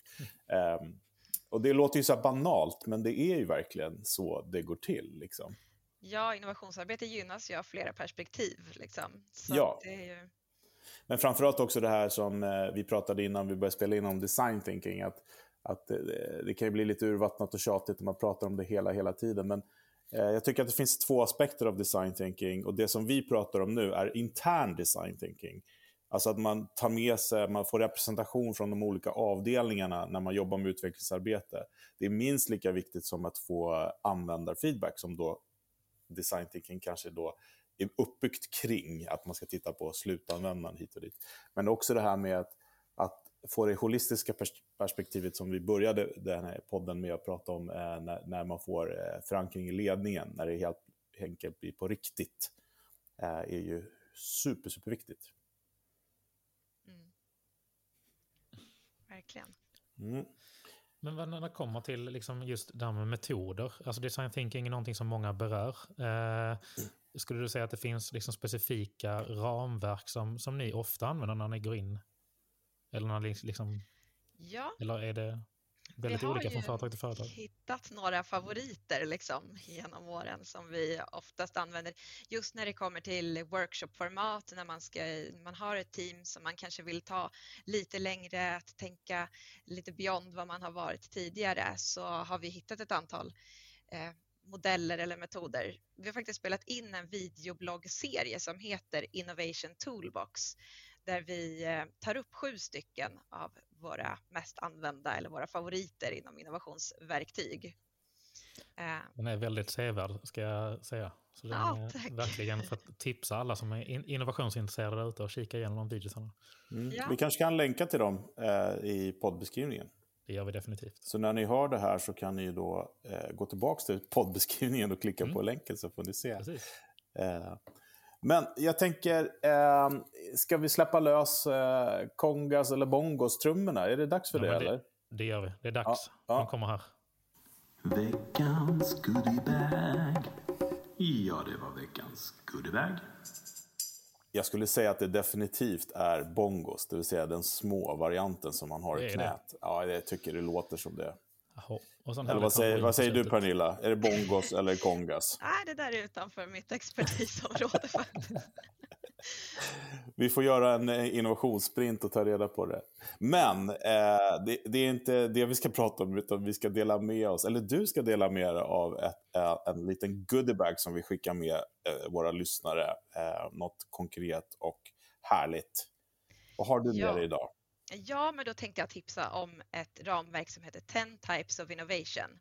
Um, 0.83 1.01
och 1.49 1.61
det 1.63 1.73
låter 1.73 1.99
ju 1.99 2.03
så 2.03 2.17
banalt, 2.17 2.87
men 2.87 3.03
det 3.03 3.19
är 3.19 3.37
ju 3.37 3.45
verkligen 3.45 4.01
så 4.05 4.43
det 4.43 4.63
går 4.63 4.77
till. 4.77 5.19
Liksom. 5.21 5.57
Ja, 6.01 6.35
innovationsarbete 6.35 7.07
gynnas 7.07 7.51
ju 7.51 7.55
av 7.55 7.63
flera 7.63 7.93
perspektiv. 7.93 8.59
Liksom. 8.75 9.05
Så 9.33 9.57
Ja. 9.57 9.81
det 9.83 9.95
är 9.95 10.07
ju... 10.07 10.29
Men 11.07 11.19
framförallt 11.19 11.61
också 11.61 11.81
det 11.81 11.89
här 11.89 12.09
som 12.09 12.43
eh, 12.43 12.73
vi 12.75 12.85
pratade 12.85 13.25
innan 13.25 13.49
vi 13.49 13.57
började 13.57 13.77
spela 13.77 13.97
in 13.97 14.07
om 14.07 14.21
design 14.21 14.61
thinking. 14.61 15.03
Att, 15.03 15.17
att 15.63 15.91
eh, 15.91 15.97
det 16.47 16.55
kan 16.55 16.67
ju 16.67 16.73
bli 16.73 16.85
lite 16.85 17.07
urvattnat 17.07 17.55
och 17.55 17.61
tjatigt 17.61 18.01
när 18.01 18.05
man 18.05 18.19
pratar 18.19 18.47
om 18.47 18.57
det 18.57 18.65
hela, 18.65 18.93
hela 18.93 19.13
tiden. 19.13 19.47
Men 19.49 19.63
eh, 20.13 20.25
jag 20.25 20.45
tycker 20.45 20.63
att 20.63 20.69
det 20.69 20.75
finns 20.75 20.99
två 20.99 21.23
aspekter 21.23 21.67
av 21.67 21.77
design 21.77 22.15
thinking. 22.15 22.67
Och 22.67 22.75
det 22.75 22.89
som 22.89 23.07
vi 23.07 23.29
pratar 23.29 23.61
om 23.61 23.75
nu 23.75 23.93
är 23.93 24.17
intern 24.17 24.77
design 24.77 25.19
thinking. 25.19 25.63
Alltså 26.09 26.31
att 26.31 26.39
man 26.39 26.69
tar 26.75 26.89
med 26.89 27.21
sig, 27.21 27.49
man 27.49 27.65
får 27.65 27.79
representation 27.79 28.55
från 28.55 28.71
de 28.71 28.83
olika 28.83 29.11
avdelningarna 29.11 30.07
när 30.07 30.21
man 30.21 30.35
jobbar 30.35 30.59
med 30.59 30.67
utvecklingsarbete. 30.67 31.65
Det 31.99 32.07
är 32.07 32.11
minst 32.11 32.49
lika 32.49 32.73
viktigt 32.73 33.05
som 33.05 33.25
att 33.25 33.39
få 33.39 33.93
användarfeedback 34.03 34.99
som 34.99 35.17
då 35.17 35.41
design 36.09 36.47
thinking 36.53 36.81
kanske 36.81 37.11
då 37.11 37.37
är 37.79 37.89
uppbyggt 37.97 38.55
kring 38.63 39.07
att 39.09 39.27
man 39.27 39.35
ska 39.35 39.47
titta 39.47 39.73
på 39.73 39.93
slutanvändaren 39.93 40.77
hit 40.77 40.95
och 40.95 41.01
dit. 41.01 41.15
Men 41.55 41.69
också 41.69 41.95
det 41.95 42.01
här 42.01 42.17
med 42.17 42.39
att, 42.39 42.53
att 42.95 43.23
få 43.49 43.67
det 43.67 43.75
holistiska 43.75 44.35
perspektivet 44.79 45.37
som 45.37 45.51
vi 45.51 45.61
började 45.61 46.13
den 46.17 46.45
här 46.45 46.61
podden 46.69 47.01
med 47.01 47.15
att 47.15 47.25
prata 47.25 47.53
om 47.53 47.71
eh, 47.71 47.77
när, 47.77 48.27
när 48.27 48.45
man 48.45 48.61
får 48.61 48.99
eh, 48.99 49.21
förankring 49.23 49.69
i 49.69 49.73
ledningen, 49.73 50.33
när 50.35 50.47
det 50.47 50.57
helt 50.57 50.79
enkelt 51.21 51.61
blir 51.61 51.73
på 51.73 51.89
riktigt, 51.89 52.53
eh, 53.17 53.29
är 53.29 53.47
ju 53.47 53.85
super, 54.15 54.71
superviktigt. 54.71 55.33
Mm. 56.87 57.13
Verkligen. 59.17 59.55
Mm. 59.99 60.25
Men 61.01 61.31
när 61.31 61.41
det 61.41 61.49
kommer 61.49 61.81
till 61.81 62.05
liksom 62.05 62.43
just 62.43 62.71
det 62.75 62.85
här 62.85 62.93
med 62.93 63.09
metoder, 63.09 63.73
alltså 63.85 64.03
design 64.03 64.31
thinking 64.31 64.67
är 64.67 64.71
någonting 64.71 64.95
som 64.95 65.07
många 65.07 65.33
berör. 65.33 65.77
Eh, 66.01 66.59
skulle 67.15 67.41
du 67.41 67.49
säga 67.49 67.65
att 67.65 67.71
det 67.71 67.77
finns 67.77 68.13
liksom 68.13 68.33
specifika 68.33 69.23
ramverk 69.23 70.09
som, 70.09 70.39
som 70.39 70.59
ni 70.59 70.73
ofta 70.73 71.09
använder 71.09 71.35
när 71.35 71.49
ni 71.49 71.61
går 71.61 71.75
in? 71.75 71.99
Eller, 72.93 73.07
när 73.09 73.21
ni 73.21 73.35
liksom, 73.43 73.81
Ja, 74.39 74.77
eller 74.81 75.03
är 75.03 75.13
det 75.13 75.41
väldigt 75.97 76.23
har 76.23 76.31
olika 76.31 76.51
från 76.51 76.63
företag 76.63 76.91
till 76.91 76.99
företag? 76.99 77.25
hittat 77.25 77.91
några 77.91 78.23
favoriter 78.23 79.07
liksom, 79.07 79.57
genom 79.67 80.09
åren 80.09 80.45
som 80.45 80.69
vi 80.69 81.01
oftast 81.13 81.57
använder. 81.57 81.95
Just 82.29 82.55
när 82.55 82.67
det 82.67 82.73
kommer 82.73 83.01
till 83.01 83.45
workshopformat, 83.45 84.53
när 84.57 84.65
man, 84.65 84.81
ska, 84.81 85.01
man 85.45 85.55
har 85.55 85.77
ett 85.77 85.93
team 85.93 86.25
som 86.25 86.43
man 86.43 86.57
kanske 86.57 86.83
vill 86.83 87.01
ta 87.01 87.31
lite 87.65 87.99
längre, 87.99 88.57
att 88.57 88.77
tänka 88.77 89.29
lite 89.65 89.93
beyond 89.93 90.35
vad 90.35 90.47
man 90.47 90.63
har 90.63 90.71
varit 90.71 91.11
tidigare, 91.11 91.75
så 91.77 92.05
har 92.05 92.39
vi 92.39 92.49
hittat 92.49 92.81
ett 92.81 92.93
antal 92.93 93.33
eh, 93.93 94.11
modeller 94.47 94.99
eller 94.99 95.17
metoder. 95.17 95.81
Vi 95.97 96.07
har 96.07 96.13
faktiskt 96.13 96.39
spelat 96.39 96.65
in 96.65 96.95
en 96.95 97.09
videobloggserie 97.09 98.41
som 98.41 98.59
heter 98.59 99.07
Innovation 99.13 99.75
Toolbox 99.79 100.57
där 101.07 101.23
vi 101.23 101.65
eh, 101.65 101.85
tar 101.99 102.17
upp 102.17 102.35
sju 102.35 102.59
stycken 102.59 103.13
av 103.31 103.53
våra 103.81 104.19
mest 104.29 104.59
använda 104.59 105.17
eller 105.17 105.29
våra 105.29 105.47
favoriter 105.47 106.11
inom 106.13 106.39
innovationsverktyg. 106.39 107.77
Eh, 108.77 108.85
Den 109.15 109.27
är 109.27 109.37
väldigt 109.37 109.71
sevärd, 109.71 110.11
ska 110.23 110.41
jag 110.41 110.85
säga. 110.87 111.13
Så 111.35 111.47
den 111.47 111.57
Ja, 111.59 111.79
är 111.79 111.91
tack. 111.91 112.13
verkligen 112.13 112.63
för 112.63 112.77
att 112.77 112.99
tipsa 112.99 113.37
alla 113.37 113.57
som 113.57 113.73
är 113.73 113.83
in- 113.89 114.05
innovationsintresserade 114.05 115.09
ute 115.09 115.23
och 115.23 115.31
kika 115.31 115.57
igenom 115.59 115.77
de 115.77 115.89
videorna. 115.89 116.33
Mm. 116.73 116.91
Ja. 116.95 117.07
Vi 117.11 117.17
kanske 117.17 117.39
kan 117.39 117.57
länka 117.57 117.87
till 117.87 117.99
dem 117.99 118.33
eh, 118.41 118.85
i 118.91 119.13
poddbeskrivningen. 119.23 119.89
Det 120.27 120.33
gör 120.33 120.45
vi 120.45 120.53
definitivt. 120.53 120.99
Så 121.05 121.19
när 121.19 121.33
ni 121.33 121.45
hör 121.45 121.69
det 121.69 121.79
här 121.79 121.99
så 121.99 122.13
kan 122.13 122.37
ni 122.37 122.53
då 122.53 122.97
eh, 123.05 123.31
gå 123.35 123.47
tillbaka 123.47 123.81
till 123.85 124.01
poddbeskrivningen 124.11 124.93
och 124.93 125.03
klicka 125.03 125.25
Mm. 125.25 125.35
på 125.35 125.43
länken 125.43 125.77
så 125.77 125.91
får 125.91 126.05
ni 126.05 126.15
se. 126.15 126.37
Precis. 126.37 126.73
Eh, 127.19 127.57
men 128.27 128.47
jag 128.57 128.79
tänker, 128.79 129.25
eh, 129.43 129.91
ska 130.35 130.57
vi 130.57 130.69
släppa 130.69 131.01
lös 131.01 131.47
eh, 131.47 132.07
kongas 132.17 132.73
eller 132.73 132.87
bongos-trummorna? 132.87 133.87
Är 133.87 133.97
det 133.97 134.07
dags 134.07 134.31
för 134.31 134.39
Ja, 134.39 134.53
det, 134.53 134.59
det- 134.59 134.67
eller? 134.69 134.81
Det 135.11 135.25
gör 135.25 135.41
vi. 135.41 135.53
Det 135.63 135.69
är 135.69 135.73
dags. 135.73 135.87
Ja, 135.87 136.13
ja. 136.27 136.39
De 136.39 136.47
kommer 136.47 136.67
här. 136.67 136.83
Veckans 137.83 139.03
goodiebag. 139.03 140.31
Ja, 140.97 141.35
det 141.47 141.57
var 141.63 141.81
veckans 141.81 142.35
goodiebag. 142.53 142.91
Jag 144.33 144.47
skulle 144.47 144.67
säga 144.67 144.91
att 144.91 144.99
det 144.99 145.07
definitivt 145.07 145.91
är 145.95 146.25
bongos, 146.25 146.87
det 146.87 146.97
vill 146.97 147.05
säga 147.05 147.27
den 147.27 147.43
små 147.43 147.97
varianten 147.97 148.53
som 148.53 148.69
man 148.69 148.83
har 148.83 148.97
Det 148.97 149.07
i 149.07 149.13
knät. 149.13 149.55
Ja, 149.61 149.85
jag 149.85 150.07
tycker 150.07 150.33
det 150.33 150.41
låter 150.41 150.77
som 150.77 150.97
det. 150.97 151.15
Eller 152.31 152.41
vad 152.41 152.53
säger, 152.53 152.81
vad 152.81 152.95
säger 152.95 153.11
du. 153.11 153.25
Pernilla? 153.25 153.79
Är 153.83 153.91
det 153.91 153.97
bongos 153.97 154.53
eller 154.53 154.77
kongas? 154.77 155.39
nej, 155.43 155.51
det 155.67 155.83
där 155.83 155.93
är 155.99 156.05
utanför 156.05 156.47
mitt 156.47 156.73
expertisområde 156.73 157.89
faktiskt. 157.89 158.31
Vi 160.17 160.29
får 160.29 160.45
göra 160.45 160.75
en 160.75 160.89
eh, 160.89 161.17
innovationssprint 161.19 162.05
och 162.05 162.13
ta 162.13 162.25
reda 162.25 162.49
på 162.49 162.67
det. 162.67 162.81
Men 163.19 163.71
eh, 163.71 164.45
det, 164.47 164.59
det 164.65 164.79
är 164.79 164.91
inte 164.91 165.29
det 165.29 165.47
vi 165.47 165.55
ska 165.55 165.69
prata 165.81 166.03
om, 166.03 166.19
utan 166.19 166.45
vi 166.45 166.55
ska 166.55 166.69
dela 166.69 166.99
med 166.99 167.29
oss, 167.29 167.45
eller 167.45 167.61
du 167.61 167.87
ska 167.87 168.03
dela 168.03 168.31
med 168.31 168.55
dig 168.55 168.63
av 168.63 168.99
ett, 168.99 169.37
eh, 169.37 169.57
en 169.67 169.87
liten 169.87 170.25
goodiebag 170.25 170.81
som 170.81 170.95
vi 170.95 171.03
skickar 171.03 171.35
med 171.35 171.55
eh, 171.55 172.11
våra 172.11 172.31
lyssnare. 172.31 172.85
Eh, 173.17 173.49
något 173.53 173.77
konkret 173.91 174.47
och 174.59 174.81
härligt. 175.23 175.87
Vad 176.59 176.69
har 176.69 176.81
du 176.81 176.89
med 176.93 176.97
Ja. 176.97 177.13
dig 177.13 177.25
idag? 177.25 177.49
Ja, 177.91 178.33
men 178.33 178.45
då 178.45 178.55
tänkte 178.55 178.81
jag 178.81 178.89
tipsa 178.89 179.31
om 179.31 179.63
ett 179.73 180.01
ramverk 180.01 180.51
som 180.51 180.63
heter 180.63 180.81
10 180.81 181.05
Types 181.05 181.59
of 181.59 181.71
Innovation. 181.71 182.41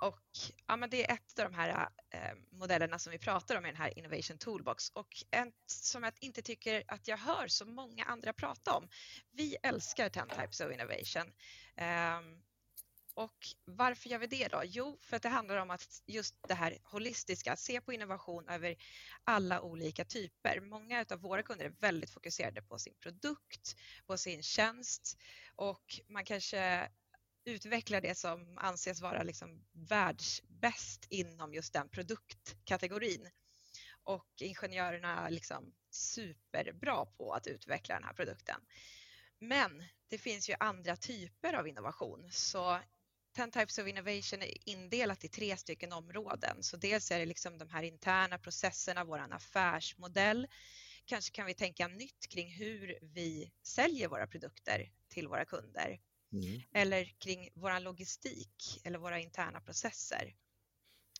Och 0.00 0.22
ja, 0.66 0.76
men 0.76 0.90
det 0.90 1.10
är 1.10 1.14
ett 1.14 1.38
av 1.38 1.50
de 1.50 1.54
här 1.54 1.88
eh, 2.10 2.20
modellerna 2.50 2.98
som 2.98 3.10
vi 3.10 3.18
pratar 3.18 3.56
om 3.56 3.64
i 3.64 3.68
den 3.68 3.76
här 3.76 3.98
Innovation 3.98 4.38
Toolbox 4.38 4.90
och 4.90 5.08
en 5.30 5.52
som 5.66 6.02
jag 6.02 6.12
inte 6.20 6.42
tycker 6.42 6.82
att 6.88 7.08
jag 7.08 7.16
hör 7.16 7.48
så 7.48 7.64
många 7.64 8.04
andra 8.04 8.32
prata 8.32 8.76
om. 8.76 8.88
Vi 9.32 9.56
älskar 9.62 10.08
10 10.08 10.22
Types 10.22 10.60
of 10.60 10.72
Innovation. 10.72 11.32
Eh, 11.76 12.20
och 13.16 13.46
varför 13.64 14.08
gör 14.08 14.18
vi 14.18 14.26
det 14.26 14.48
då? 14.48 14.62
Jo, 14.64 14.98
för 15.02 15.16
att 15.16 15.22
det 15.22 15.28
handlar 15.28 15.56
om 15.56 15.70
att 15.70 16.02
just 16.06 16.34
det 16.48 16.54
här 16.54 16.78
holistiska, 16.84 17.56
se 17.56 17.80
på 17.80 17.92
innovation 17.92 18.48
över 18.48 18.76
alla 19.24 19.60
olika 19.60 20.04
typer. 20.04 20.60
Många 20.60 21.04
av 21.10 21.20
våra 21.20 21.42
kunder 21.42 21.64
är 21.64 21.74
väldigt 21.80 22.10
fokuserade 22.10 22.62
på 22.62 22.78
sin 22.78 22.94
produkt, 23.00 23.76
på 24.06 24.18
sin 24.18 24.42
tjänst 24.42 25.18
och 25.54 26.00
man 26.08 26.24
kanske 26.24 26.90
utvecklar 27.44 28.00
det 28.00 28.14
som 28.14 28.58
anses 28.58 29.00
vara 29.00 29.22
liksom 29.22 29.64
världsbäst 29.72 31.06
inom 31.10 31.54
just 31.54 31.72
den 31.72 31.88
produktkategorin. 31.88 33.30
Och 34.02 34.28
ingenjörerna 34.40 35.26
är 35.26 35.30
liksom 35.30 35.74
superbra 35.90 37.06
på 37.06 37.32
att 37.32 37.46
utveckla 37.46 37.94
den 37.94 38.04
här 38.04 38.14
produkten. 38.14 38.60
Men 39.38 39.84
det 40.08 40.18
finns 40.18 40.50
ju 40.50 40.54
andra 40.60 40.96
typer 40.96 41.52
av 41.52 41.68
innovation. 41.68 42.28
Så 42.30 42.80
10 43.36 43.50
Types 43.50 43.78
of 43.78 43.86
Innovation 43.86 44.42
är 44.42 44.68
indelat 44.68 45.24
i 45.24 45.28
tre 45.28 45.56
stycken 45.56 45.92
områden. 45.92 46.62
Så 46.62 46.76
dels 46.76 47.10
är 47.10 47.18
det 47.18 47.26
liksom 47.26 47.58
de 47.58 47.68
här 47.68 47.82
interna 47.82 48.38
processerna, 48.38 49.04
vår 49.04 49.18
affärsmodell. 49.18 50.46
Kanske 51.04 51.34
kan 51.34 51.46
vi 51.46 51.54
tänka 51.54 51.88
nytt 51.88 52.28
kring 52.28 52.50
hur 52.50 52.98
vi 53.02 53.52
säljer 53.62 54.08
våra 54.08 54.26
produkter 54.26 54.90
till 55.08 55.28
våra 55.28 55.44
kunder. 55.44 56.00
Mm. 56.32 56.62
Eller 56.72 57.04
kring 57.04 57.48
vår 57.54 57.80
logistik 57.80 58.80
eller 58.84 58.98
våra 58.98 59.20
interna 59.20 59.60
processer. 59.60 60.34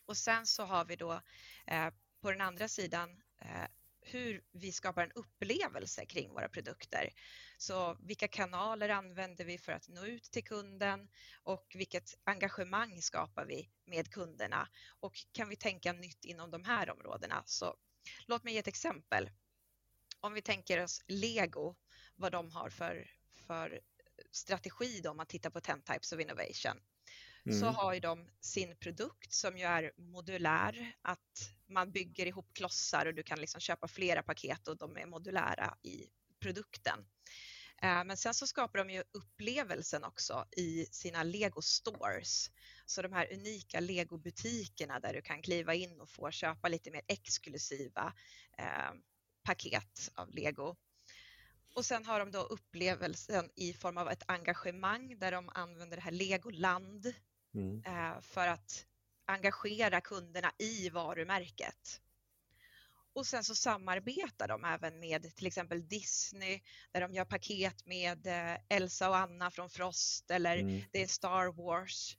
Och 0.07 0.17
sen 0.17 0.47
så 0.47 0.65
har 0.65 0.85
vi 0.85 0.97
då 0.97 1.23
eh, 1.67 1.89
på 2.21 2.31
den 2.31 2.41
andra 2.41 2.69
sidan 2.69 3.23
eh, 3.39 3.67
hur 4.07 4.45
vi 4.53 4.73
skapar 4.73 5.03
en 5.03 5.13
upplevelse 5.13 6.07
kring 6.07 6.33
våra 6.33 6.49
produkter. 6.49 7.13
Så 7.59 7.97
vilka 8.01 8.29
kanaler 8.29 8.89
använder 8.89 9.45
vi 9.45 9.59
för 9.59 9.73
att 9.73 9.89
nå 9.89 10.05
ut 10.05 10.25
till 10.25 10.45
kunden 10.45 11.09
och 11.43 11.73
vilket 11.75 12.15
engagemang 12.25 13.03
skapar 13.03 13.47
vi 13.47 13.71
med 13.85 14.11
kunderna 14.11 14.69
och 15.01 15.15
kan 15.33 15.49
vi 15.49 15.57
tänka 15.57 15.93
nytt 15.93 16.25
inom 16.25 16.51
de 16.51 16.65
här 16.65 16.91
områdena? 16.91 17.43
Så 17.47 17.77
låt 18.27 18.45
mig 18.45 18.53
ge 18.53 18.59
ett 18.59 18.69
exempel. 18.69 19.31
Om 20.21 20.35
vi 20.35 20.43
tänker 20.43 20.85
oss 20.85 21.03
Lego, 21.07 21.75
vad 22.17 22.33
de 22.33 22.51
har 22.51 22.71
för, 22.71 23.11
för 23.47 23.81
strategi 24.31 25.01
då, 25.01 25.11
om 25.11 25.17
man 25.17 25.27
tittar 25.27 25.51
på 25.51 25.61
10 25.61 25.77
Types 25.77 26.13
of 26.13 26.21
Innovation 26.21 26.81
mm. 27.47 27.61
så 27.61 27.67
har 27.67 27.95
ju 27.95 28.01
de 28.01 28.29
sin 28.41 28.77
produkt 28.77 29.33
som 29.33 29.59
ju 29.59 29.65
är 29.65 29.93
modulär, 29.97 30.93
att 31.03 31.51
man 31.69 31.93
bygger 31.93 32.27
ihop 32.27 32.55
klossar 32.55 33.07
och 33.07 33.15
du 33.15 33.23
kan 33.23 33.41
liksom 33.41 33.61
köpa 33.61 33.89
flera 33.89 34.23
paket 34.23 34.69
och 34.69 34.77
de 34.77 34.97
är 34.97 35.07
modulära 35.07 35.75
i 35.83 36.07
produkten. 36.41 37.07
Eh, 37.83 38.05
men 38.05 38.17
sen 38.17 38.35
så 38.35 38.47
skapar 38.47 38.79
de 38.79 38.91
ju 38.91 39.03
upplevelsen 39.13 40.05
också 40.05 40.45
i 40.57 40.87
sina 40.91 41.23
Lego 41.23 41.63
stores. 41.63 42.51
Så 42.87 43.03
de 43.03 43.13
här 43.13 43.33
unika 43.33 43.81
Lego-butikerna 43.81 45.01
där 45.01 45.13
du 45.13 45.23
kan 45.23 45.43
kliva 45.43 45.75
in 45.75 46.01
och 46.01 46.11
få 46.11 46.31
köpa 46.31 46.69
lite 46.69 46.91
mer 46.91 47.03
exklusiva 47.09 48.13
eh, 48.59 48.93
paket 49.43 50.11
av 50.15 50.35
Lego. 50.35 50.77
Och 51.75 51.85
sen 51.85 52.05
har 52.05 52.21
de 52.21 52.31
då 52.31 52.39
upplevelsen 52.39 53.51
i 53.57 53.73
form 53.73 53.99
av 53.99 54.11
ett 54.11 54.23
engagemang 54.27 55.19
där 55.19 55.33
de 55.33 55.49
använder 55.55 55.97
det 55.97 56.03
här 56.03 56.11
Legoland 56.11 57.15
mm. 57.57 57.83
Eh, 57.85 58.21
för 58.21 58.49
att 58.49 58.87
engagera 59.27 60.01
kunderna 60.01 60.53
i 60.59 60.89
varumärket. 60.89 62.01
Och 63.13 63.27
sen 63.27 63.45
så 63.45 63.55
samarbetar 63.55 64.49
de 64.49 64.65
även 64.65 65.01
med 65.01 65.35
till 65.37 65.47
exempel 65.47 65.89
Disney 65.89 66.61
där 66.93 67.01
de 67.01 67.13
gör 67.13 67.25
paket 67.25 67.87
med 67.87 68.27
eh, 68.27 68.59
Elsa 68.69 69.09
och 69.09 69.17
Anna 69.17 69.51
från 69.51 69.71
Frost 69.71 70.31
eller 70.31 70.59
mm. 70.59 70.83
det 70.93 71.03
är 71.03 71.07
Star 71.07 71.53
Wars. 71.53 72.17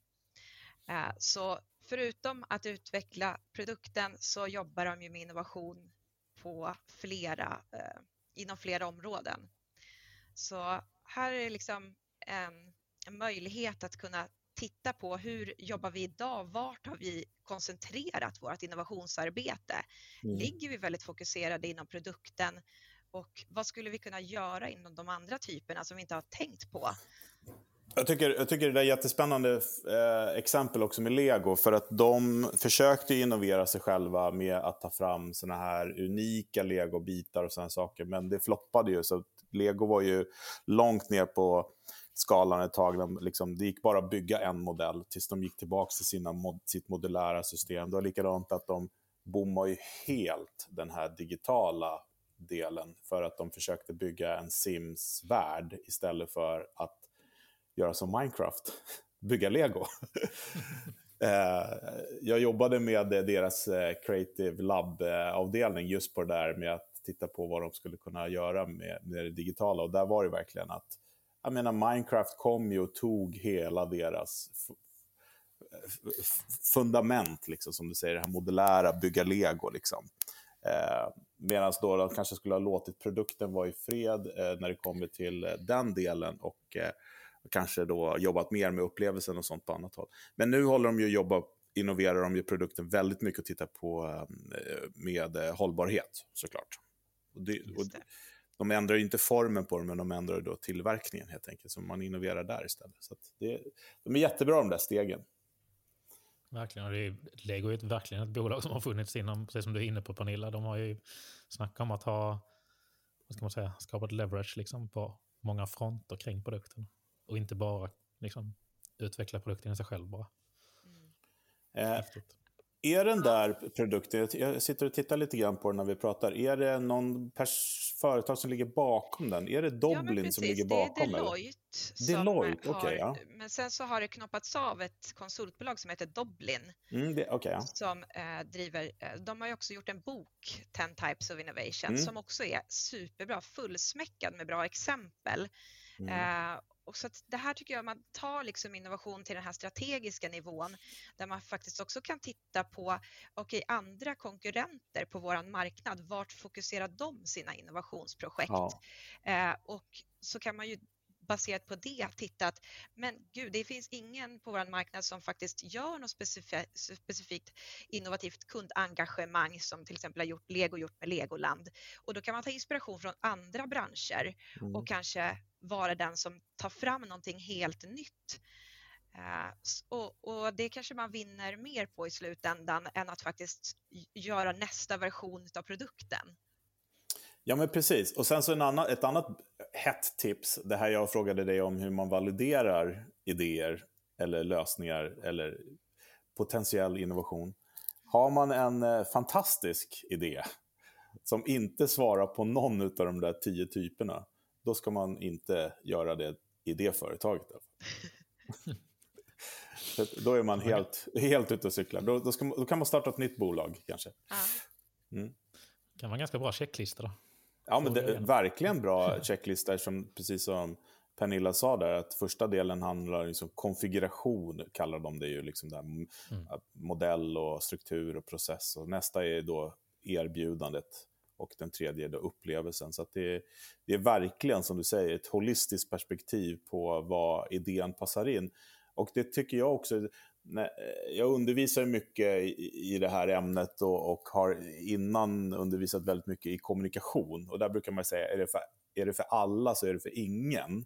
Eh, 0.88 1.12
så 1.18 1.60
förutom 1.86 2.46
att 2.50 2.66
utveckla 2.66 3.40
produkten 3.54 4.18
så 4.20 4.48
jobbar 4.48 4.86
de 4.86 5.02
ju 5.02 5.10
med 5.10 5.22
innovation 5.22 5.92
på 6.42 6.76
flera, 6.88 7.62
inom 8.36 8.58
flera 8.58 8.88
områden. 8.88 9.50
Så 10.34 10.82
här 11.04 11.32
är 11.34 11.50
liksom 11.50 11.96
en, 12.20 12.74
en 13.08 13.18
möjlighet 13.18 13.84
att 13.84 13.98
kunna 13.98 14.28
titta 14.58 14.94
på 14.94 15.18
hur 15.18 15.54
jobbar 15.58 15.92
vi 15.92 16.04
idag? 16.04 16.46
Vart 16.46 16.88
har 16.88 16.98
vi 16.98 17.26
koncentrerat 17.44 18.42
vårt 18.42 18.64
innovationsarbete? 18.64 19.76
Mm. 20.24 20.38
Ligger 20.38 20.70
vi 20.70 20.78
väldigt 20.78 21.04
fokuserade 21.04 21.68
inom 21.68 21.88
produkten? 21.88 22.54
Och 23.12 23.30
vad 23.50 23.66
skulle 23.66 23.90
vi 23.90 23.98
kunna 23.98 24.22
göra 24.22 24.70
inom 24.70 24.96
de 24.96 25.10
andra 25.10 25.38
typerna 25.38 25.84
som 25.84 25.98
vi 25.98 26.02
inte 26.02 26.16
har 26.16 26.22
tänkt 26.30 26.72
på? 26.72 26.90
Jag 27.96 28.08
tycker, 28.08 28.30
jag 28.30 28.50
tycker 28.50 28.72
det 28.72 28.80
är 28.80 28.84
ett 28.84 28.88
jättespännande 28.88 29.62
eh, 29.88 30.38
exempel 30.38 30.84
också 30.84 31.02
med 31.02 31.12
Lego. 31.12 31.56
För 31.56 31.72
att 31.72 31.88
de 31.90 32.52
försökte 32.58 33.16
innovera 33.16 33.66
sig 33.66 33.82
själva 33.82 34.32
med 34.32 34.56
att 34.56 34.82
ta 34.82 34.92
fram 34.92 35.34
såna 35.34 35.56
här 35.56 36.02
unika 36.02 36.64
Lego-bitar 36.64 37.44
och 37.44 37.52
sådana 37.52 37.70
saker. 37.70 38.06
Men 38.06 38.30
det 38.30 38.40
floppade 38.40 38.92
ju. 38.92 39.04
Så 39.04 39.24
Lego 39.52 39.86
var 39.86 40.02
ju 40.02 40.26
långt 40.68 41.10
ner 41.10 41.26
på 41.26 41.77
skalan 42.18 42.62
ett 42.62 42.74
tag. 42.74 43.24
Liksom, 43.24 43.58
det 43.58 43.66
gick 43.66 43.82
bara 43.82 43.98
att 43.98 44.10
bygga 44.10 44.40
en 44.40 44.60
modell 44.60 45.04
tills 45.10 45.28
de 45.28 45.44
gick 45.44 45.58
tillbaka 45.58 45.90
till 45.90 46.06
sina, 46.06 46.34
sitt 46.66 46.90
modulära 46.90 47.44
system. 47.44 47.90
Det 47.90 47.96
var 47.96 48.02
likadant 48.02 48.52
att 48.52 48.68
de 48.68 48.90
bommade 49.24 49.70
ju 49.70 49.78
helt 50.06 50.68
den 50.70 50.92
här 50.92 51.10
digitala 51.10 52.02
delen 52.38 52.96
för 53.04 53.24
att 53.24 53.38
de 53.38 53.52
försökte 53.52 53.94
bygga 53.94 54.38
en 54.38 54.52
Sims-värld 54.52 55.80
istället 55.86 56.32
för 56.32 56.68
att 56.76 56.98
göra 57.76 57.94
som 57.94 58.12
Minecraft, 58.12 58.72
bygga 59.20 59.50
lego. 59.50 59.86
Eh, 61.20 61.78
jag 62.22 62.40
jobbade 62.40 62.80
med 62.80 63.10
deras 63.10 63.68
eh, 63.68 63.94
Creative 64.06 64.64
Lab-avdelning 64.64 65.88
just 65.88 66.16
på 66.16 66.24
det 66.24 66.34
där 66.34 66.54
med 66.54 66.74
att 66.74 67.02
titta 67.06 67.28
på 67.28 67.48
vad 67.48 67.62
de 67.62 67.72
skulle 67.72 67.98
kunna 67.98 68.28
göra 68.28 68.68
med 68.68 69.00
det 69.04 69.30
digitala. 69.30 69.84
Och 69.84 69.92
där 69.92 70.06
var 70.06 70.24
det 70.24 70.30
verkligen 70.30 70.72
att 70.72 70.86
jag 71.44 71.54
menar, 71.54 71.72
Minecraft 71.72 72.38
kom 72.38 72.72
ju 72.72 72.80
och 72.80 72.96
tog 72.96 73.36
hela 73.36 73.86
deras 73.86 74.50
fundament, 76.74 77.48
liksom, 77.48 77.74
som 77.74 77.90
du 77.90 77.96
säger, 77.96 78.16
det 78.16 78.22
här 78.22 78.32
modulära, 78.32 78.94
bygga 78.94 79.24
lego. 79.24 79.70
Liksom. 79.70 80.06
Eh, 80.66 81.14
Medan 81.40 81.74
då 81.82 81.98
de 81.98 82.10
kanske 82.10 82.36
skulle 82.36 82.56
ha 82.56 82.60
låtit 82.60 83.00
produkten 83.00 83.54
vara 83.54 83.68
i 83.68 83.74
fred 83.74 84.28
eh, 84.28 84.60
när 84.60 84.70
det 84.70 84.76
kommer 84.76 85.08
till 85.08 85.44
eh, 85.44 85.52
den 85.52 85.94
delen 85.94 86.38
och 86.42 86.76
eh, 86.76 86.92
kanske 87.52 87.86
då 87.86 88.16
jobbat 88.20 88.52
mer 88.52 88.72
med 88.72 88.84
upplevelsen 88.84 89.38
och 89.38 89.46
sånt 89.46 89.66
på 89.66 89.74
annat 89.74 89.96
håll. 89.96 90.08
Men 90.36 90.52
nu 90.52 90.64
håller 90.64 90.90
de 90.90 91.00
ju 91.00 91.08
jobba 91.08 91.44
innoverar 91.76 92.22
de 92.22 92.36
ju 92.36 92.44
produkten 92.44 92.90
väldigt 92.90 93.22
mycket 93.22 93.40
och 93.40 93.46
tittar 93.46 93.66
på 93.66 94.06
eh, 94.06 94.90
med 94.96 95.36
eh, 95.36 95.56
hållbarhet 95.56 96.26
såklart. 96.34 96.80
Och 97.36 97.42
det, 97.42 97.62
och 97.78 97.86
de 98.58 98.72
ändrar 98.72 98.98
inte 98.98 99.18
formen 99.18 99.66
på 99.66 99.78
dem, 99.78 99.88
men 99.88 99.98
de 99.98 100.12
ändrar 100.12 100.42
då 100.42 100.56
tillverkningen 100.56 101.28
helt 101.28 101.48
enkelt. 101.48 101.72
Så 101.72 101.82
man 101.82 102.02
innoverar 102.02 102.44
där 102.44 102.66
istället. 102.66 102.96
Så 103.00 103.16
det, 103.40 103.62
de 104.04 104.16
är 104.16 104.20
jättebra 104.20 104.56
de 104.56 104.70
där 104.70 104.78
stegen. 104.78 105.24
Verkligen. 106.50 106.86
Och 106.86 106.92
det 106.92 106.98
är, 106.98 107.16
Lego 107.34 107.70
är 107.70 107.74
ett, 107.74 107.84
verkligen 107.84 108.24
ett 108.24 108.30
bolag 108.30 108.64
som 108.64 108.72
har 108.72 108.80
funnits 108.80 109.16
inom, 109.16 109.48
precis 109.48 109.64
som 109.64 109.74
du 109.74 109.80
är 109.80 109.84
inne 109.84 110.02
på 110.02 110.14
Pernilla, 110.14 110.52
de 110.52 110.64
har 110.64 110.78
ju 110.78 111.00
snackat 111.48 111.80
om 111.80 111.92
att 111.92 112.04
ha, 112.04 112.40
vad 113.28 113.36
ska 113.36 113.44
man 113.44 113.52
säga, 113.52 113.74
skapat 113.80 114.12
leverage 114.12 114.58
liksom 114.58 114.90
på 114.90 115.20
många 115.42 115.68
fronter 115.68 116.16
kring 116.16 116.44
produkten. 116.44 116.88
Och 117.28 117.38
inte 117.38 117.56
bara 117.56 117.90
liksom, 118.20 118.56
utveckla 118.98 119.40
produkten 119.40 119.72
i 119.72 119.76
sig 119.76 119.86
själv 119.86 120.08
bara. 120.08 120.28
Mm. 120.86 121.94
Eh, 121.94 122.04
är 122.82 123.06
den 123.06 123.22
där 123.22 123.54
produkten, 123.54 124.28
jag 124.34 124.62
sitter 124.62 124.86
och 124.86 124.94
tittar 124.94 125.18
lite 125.18 125.38
grann 125.38 125.58
på 125.58 125.70
den 125.72 125.78
när 125.78 125.86
vi 125.86 125.96
pratar, 125.96 126.38
är 126.38 126.58
det 126.58 126.80
någon 126.80 127.32
företag 128.02 128.38
som 128.38 128.50
ligger 128.50 128.66
bakom 128.66 129.30
den? 129.30 129.48
Är 129.48 129.62
det 129.62 129.70
Doblin 129.70 130.26
ja, 130.26 130.32
som 130.32 130.44
ligger 130.44 130.66
bakom? 130.66 131.12
Det 131.12 131.18
är 131.18 131.24
Deloitte. 131.24 131.58
Deloitte, 132.08 132.70
okay, 132.70 132.98
ja. 132.98 133.18
Men 133.28 133.50
sen 133.50 133.72
så 133.72 133.84
har 133.84 134.02
det 134.02 134.08
knoppats 134.08 134.56
av 134.56 134.82
ett 134.82 135.14
konsultbolag 135.14 135.80
som 135.80 135.90
heter 135.90 136.06
Doblin. 136.06 136.74
Mm, 136.92 137.16
det, 137.16 137.30
okay, 137.30 137.52
ja. 137.52 137.62
Som 137.62 138.04
eh, 138.04 138.46
driver, 138.46 138.92
eh, 139.00 139.20
de 139.20 139.42
har 139.42 139.48
ju 139.48 139.54
också 139.54 139.74
gjort 139.74 139.90
en 139.90 140.02
bok, 140.02 140.64
10 140.72 140.88
Types 140.88 141.30
of 141.30 141.40
Innovation, 141.40 141.90
mm. 141.90 141.98
som 141.98 142.18
också 142.18 142.44
är 142.44 142.62
superbra, 142.68 143.42
fullsmäckad 143.42 144.34
med 144.34 144.48
bra 144.48 144.66
exempel. 144.66 145.50
Mm. 146.00 146.10
Eh, 146.10 146.60
och 146.88 146.98
så 146.98 147.10
det 147.26 147.38
här 147.38 147.54
tycker 147.54 147.74
jag 147.74 147.86
man 147.86 148.04
tar 148.12 148.44
liksom 148.44 148.76
innovation 148.76 149.24
till 149.24 149.36
den 149.36 149.44
här 149.44 149.52
strategiska 149.52 150.30
nivån 150.30 150.78
där 151.16 151.28
man 151.28 151.42
faktiskt 151.42 151.80
också 151.80 152.02
kan 152.02 152.20
titta 152.20 152.64
på 152.64 153.00
okay, 153.36 153.62
andra 153.68 154.16
konkurrenter 154.16 155.06
på 155.06 155.20
våran 155.20 155.52
marknad. 155.52 156.00
Vart 156.00 156.32
fokuserar 156.32 156.88
de 156.88 157.26
sina 157.26 157.56
innovationsprojekt? 157.56 158.50
Ja. 158.50 158.82
Eh, 159.24 159.56
och 159.64 159.88
så 160.20 160.40
kan 160.40 160.56
man 160.56 160.70
ju 160.70 160.78
baserat 161.28 161.66
på 161.66 161.76
det 161.76 162.08
titta 162.18 162.48
att 162.48 162.60
men 162.96 163.16
gud, 163.34 163.52
det 163.52 163.64
finns 163.64 163.88
ingen 163.92 164.40
på 164.40 164.52
vår 164.52 164.70
marknad 164.70 165.06
som 165.06 165.22
faktiskt 165.22 165.74
gör 165.74 166.00
något 166.00 166.10
specifikt, 166.10 166.78
specifikt 166.78 167.50
innovativt 167.88 168.48
kundengagemang 168.48 169.60
som 169.60 169.86
till 169.86 169.96
exempel 169.96 170.20
har 170.20 170.26
gjort 170.26 170.50
Lego 170.50 170.78
gjort 170.78 171.00
med 171.00 171.10
Legoland. 171.10 171.70
Och 172.06 172.14
då 172.14 172.22
kan 172.22 172.34
man 172.34 172.44
ta 172.44 172.50
inspiration 172.50 173.00
från 173.00 173.14
andra 173.22 173.68
branscher 173.68 174.36
mm. 174.62 174.76
och 174.76 174.88
kanske 174.88 175.38
vara 175.60 175.96
den 175.96 176.18
som 176.18 176.42
tar 176.56 176.70
fram 176.70 177.02
någonting 177.02 177.40
helt 177.40 177.84
nytt. 177.84 178.42
Uh, 179.18 179.54
och, 179.90 180.28
och, 180.28 180.54
det 180.54 180.70
kanske 180.70 180.94
man 180.94 181.12
vinner 181.12 181.58
mer 181.58 181.86
på 181.86 182.08
i 182.08 182.12
slutändan 182.12 182.88
än 182.94 183.10
att 183.10 183.22
faktiskt 183.22 183.78
göra 184.14 184.52
nästa 184.52 184.98
version 184.98 185.48
av 185.58 185.62
produkten. 185.62 186.36
Ja, 187.50 187.56
men 187.56 187.70
precis. 187.70 188.18
Och 188.18 188.28
sen 188.28 188.44
så 188.44 188.52
en 188.52 188.62
annan, 188.62 188.88
ett 188.88 189.04
annat 189.04 189.28
hett 189.74 190.18
tips, 190.18 190.60
det 190.66 190.78
här 190.78 190.90
jag 190.90 191.12
frågade 191.12 191.44
dig 191.44 191.62
om 191.62 191.78
hur 191.78 191.90
man 191.90 192.10
validerar 192.10 193.08
idéer. 193.26 193.86
eller 194.20 194.44
lösningar 194.44 195.04
eller 195.24 195.58
potentiell 196.38 196.98
innovation. 196.98 197.54
Har 198.06 198.30
man 198.30 198.52
en 198.52 198.84
eh, 198.84 199.04
fantastisk 199.14 200.06
idé 200.10 200.44
som 201.24 201.44
inte 201.48 201.88
svarar 201.88 202.28
på 202.28 202.44
någon 202.44 202.82
av 202.82 202.90
de 202.96 203.20
där 203.20 203.34
tio 203.34 203.66
typerna, 203.66 204.26
då 204.66 204.74
ska 204.74 204.92
man 204.92 205.22
inte 205.22 205.74
göra 205.84 206.16
det 206.16 206.36
i 206.66 206.74
det 206.74 206.98
företaget. 206.98 207.48
då 210.24 210.34
är 210.34 210.44
man 210.44 210.60
helt, 210.60 211.08
helt 211.20 211.52
ute 211.52 211.68
och 211.68 211.74
cyklar. 211.74 212.02
Då, 212.02 212.20
då, 212.20 212.32
ska, 212.32 212.46
då, 212.46 212.66
kan 212.66 212.80
man 212.80 212.86
starta 212.86 213.10
ett 213.10 213.18
nytt 213.18 213.38
bolag 213.38 213.78
kanske. 213.88 214.10
Mm. 215.12 215.28
Det 215.94 216.00
kan 216.00 216.10
vara 216.10 216.16
en 216.16 216.20
ganska 216.20 216.40
bra 216.40 216.52
checklista 216.52 217.04
då. 217.04 217.12
Ja, 217.68 217.80
men 217.80 217.94
det 217.94 218.20
verkligen 218.20 218.82
bra 218.82 219.22
checklista 219.22 219.78
som 219.78 220.08
precis 220.16 220.44
som 220.44 220.76
Pernilla 221.20 221.54
sa 221.54 221.78
där, 221.78 221.94
att 221.94 222.14
första 222.14 222.48
delen 222.48 222.82
handlar 222.82 223.20
om 223.20 223.28
liksom 223.28 223.50
konfiguration, 223.56 224.62
kallar 224.72 225.00
de 225.00 225.20
det 225.20 225.28
ju, 225.28 225.42
liksom 225.42 225.70
där, 225.70 225.80
mm. 225.80 226.08
modell 226.72 227.38
och 227.38 227.64
struktur 227.64 228.18
och 228.18 228.26
process. 228.26 228.78
Och 228.78 228.90
nästa 228.90 229.26
är 229.26 229.42
då 229.42 229.76
erbjudandet 230.04 230.86
och 231.38 231.54
den 231.58 231.72
tredje 231.72 232.06
är 232.06 232.10
då 232.10 232.18
upplevelsen. 232.18 232.94
Så 232.94 233.06
det 233.14 233.36
är, 233.36 233.42
det, 233.86 233.94
är, 233.94 233.98
verkligen, 233.98 234.64
som 234.64 234.78
du 234.78 234.84
säger, 234.84 235.16
ett 235.16 235.28
holistiskt 235.28 235.90
perspektiv 235.90 236.60
på 236.70 237.02
vad 237.02 237.48
idén 237.52 237.94
passar 237.94 238.28
in. 238.28 238.52
Och 238.96 239.10
det 239.14 239.34
tycker 239.34 239.58
jag 239.58 239.76
också, 239.76 240.08
Eh, 240.58 241.18
jag 241.18 241.34
undervisar 241.34 241.86
mycket 241.86 242.44
i 242.74 242.98
det 243.02 243.10
här 243.10 243.28
ämnet 243.28 243.82
och, 243.82 244.30
har 244.30 244.58
innan 244.80 245.54
undervisat 245.54 246.06
väldigt 246.06 246.28
mycket 246.28 246.52
i 246.52 246.58
kommunikation. 246.58 247.50
Och 247.50 247.60
där 247.60 247.70
brukar 247.70 247.92
man 247.92 248.06
säga, 248.06 248.34
är 248.34 248.38
det 248.38 248.48
för, 248.48 248.60
är 248.96 249.06
det 249.06 249.14
för 249.14 249.26
alla 249.30 249.76
så 249.76 249.88
är 249.88 249.94
det 249.94 250.00
för 250.00 250.18
ingen. 250.18 250.86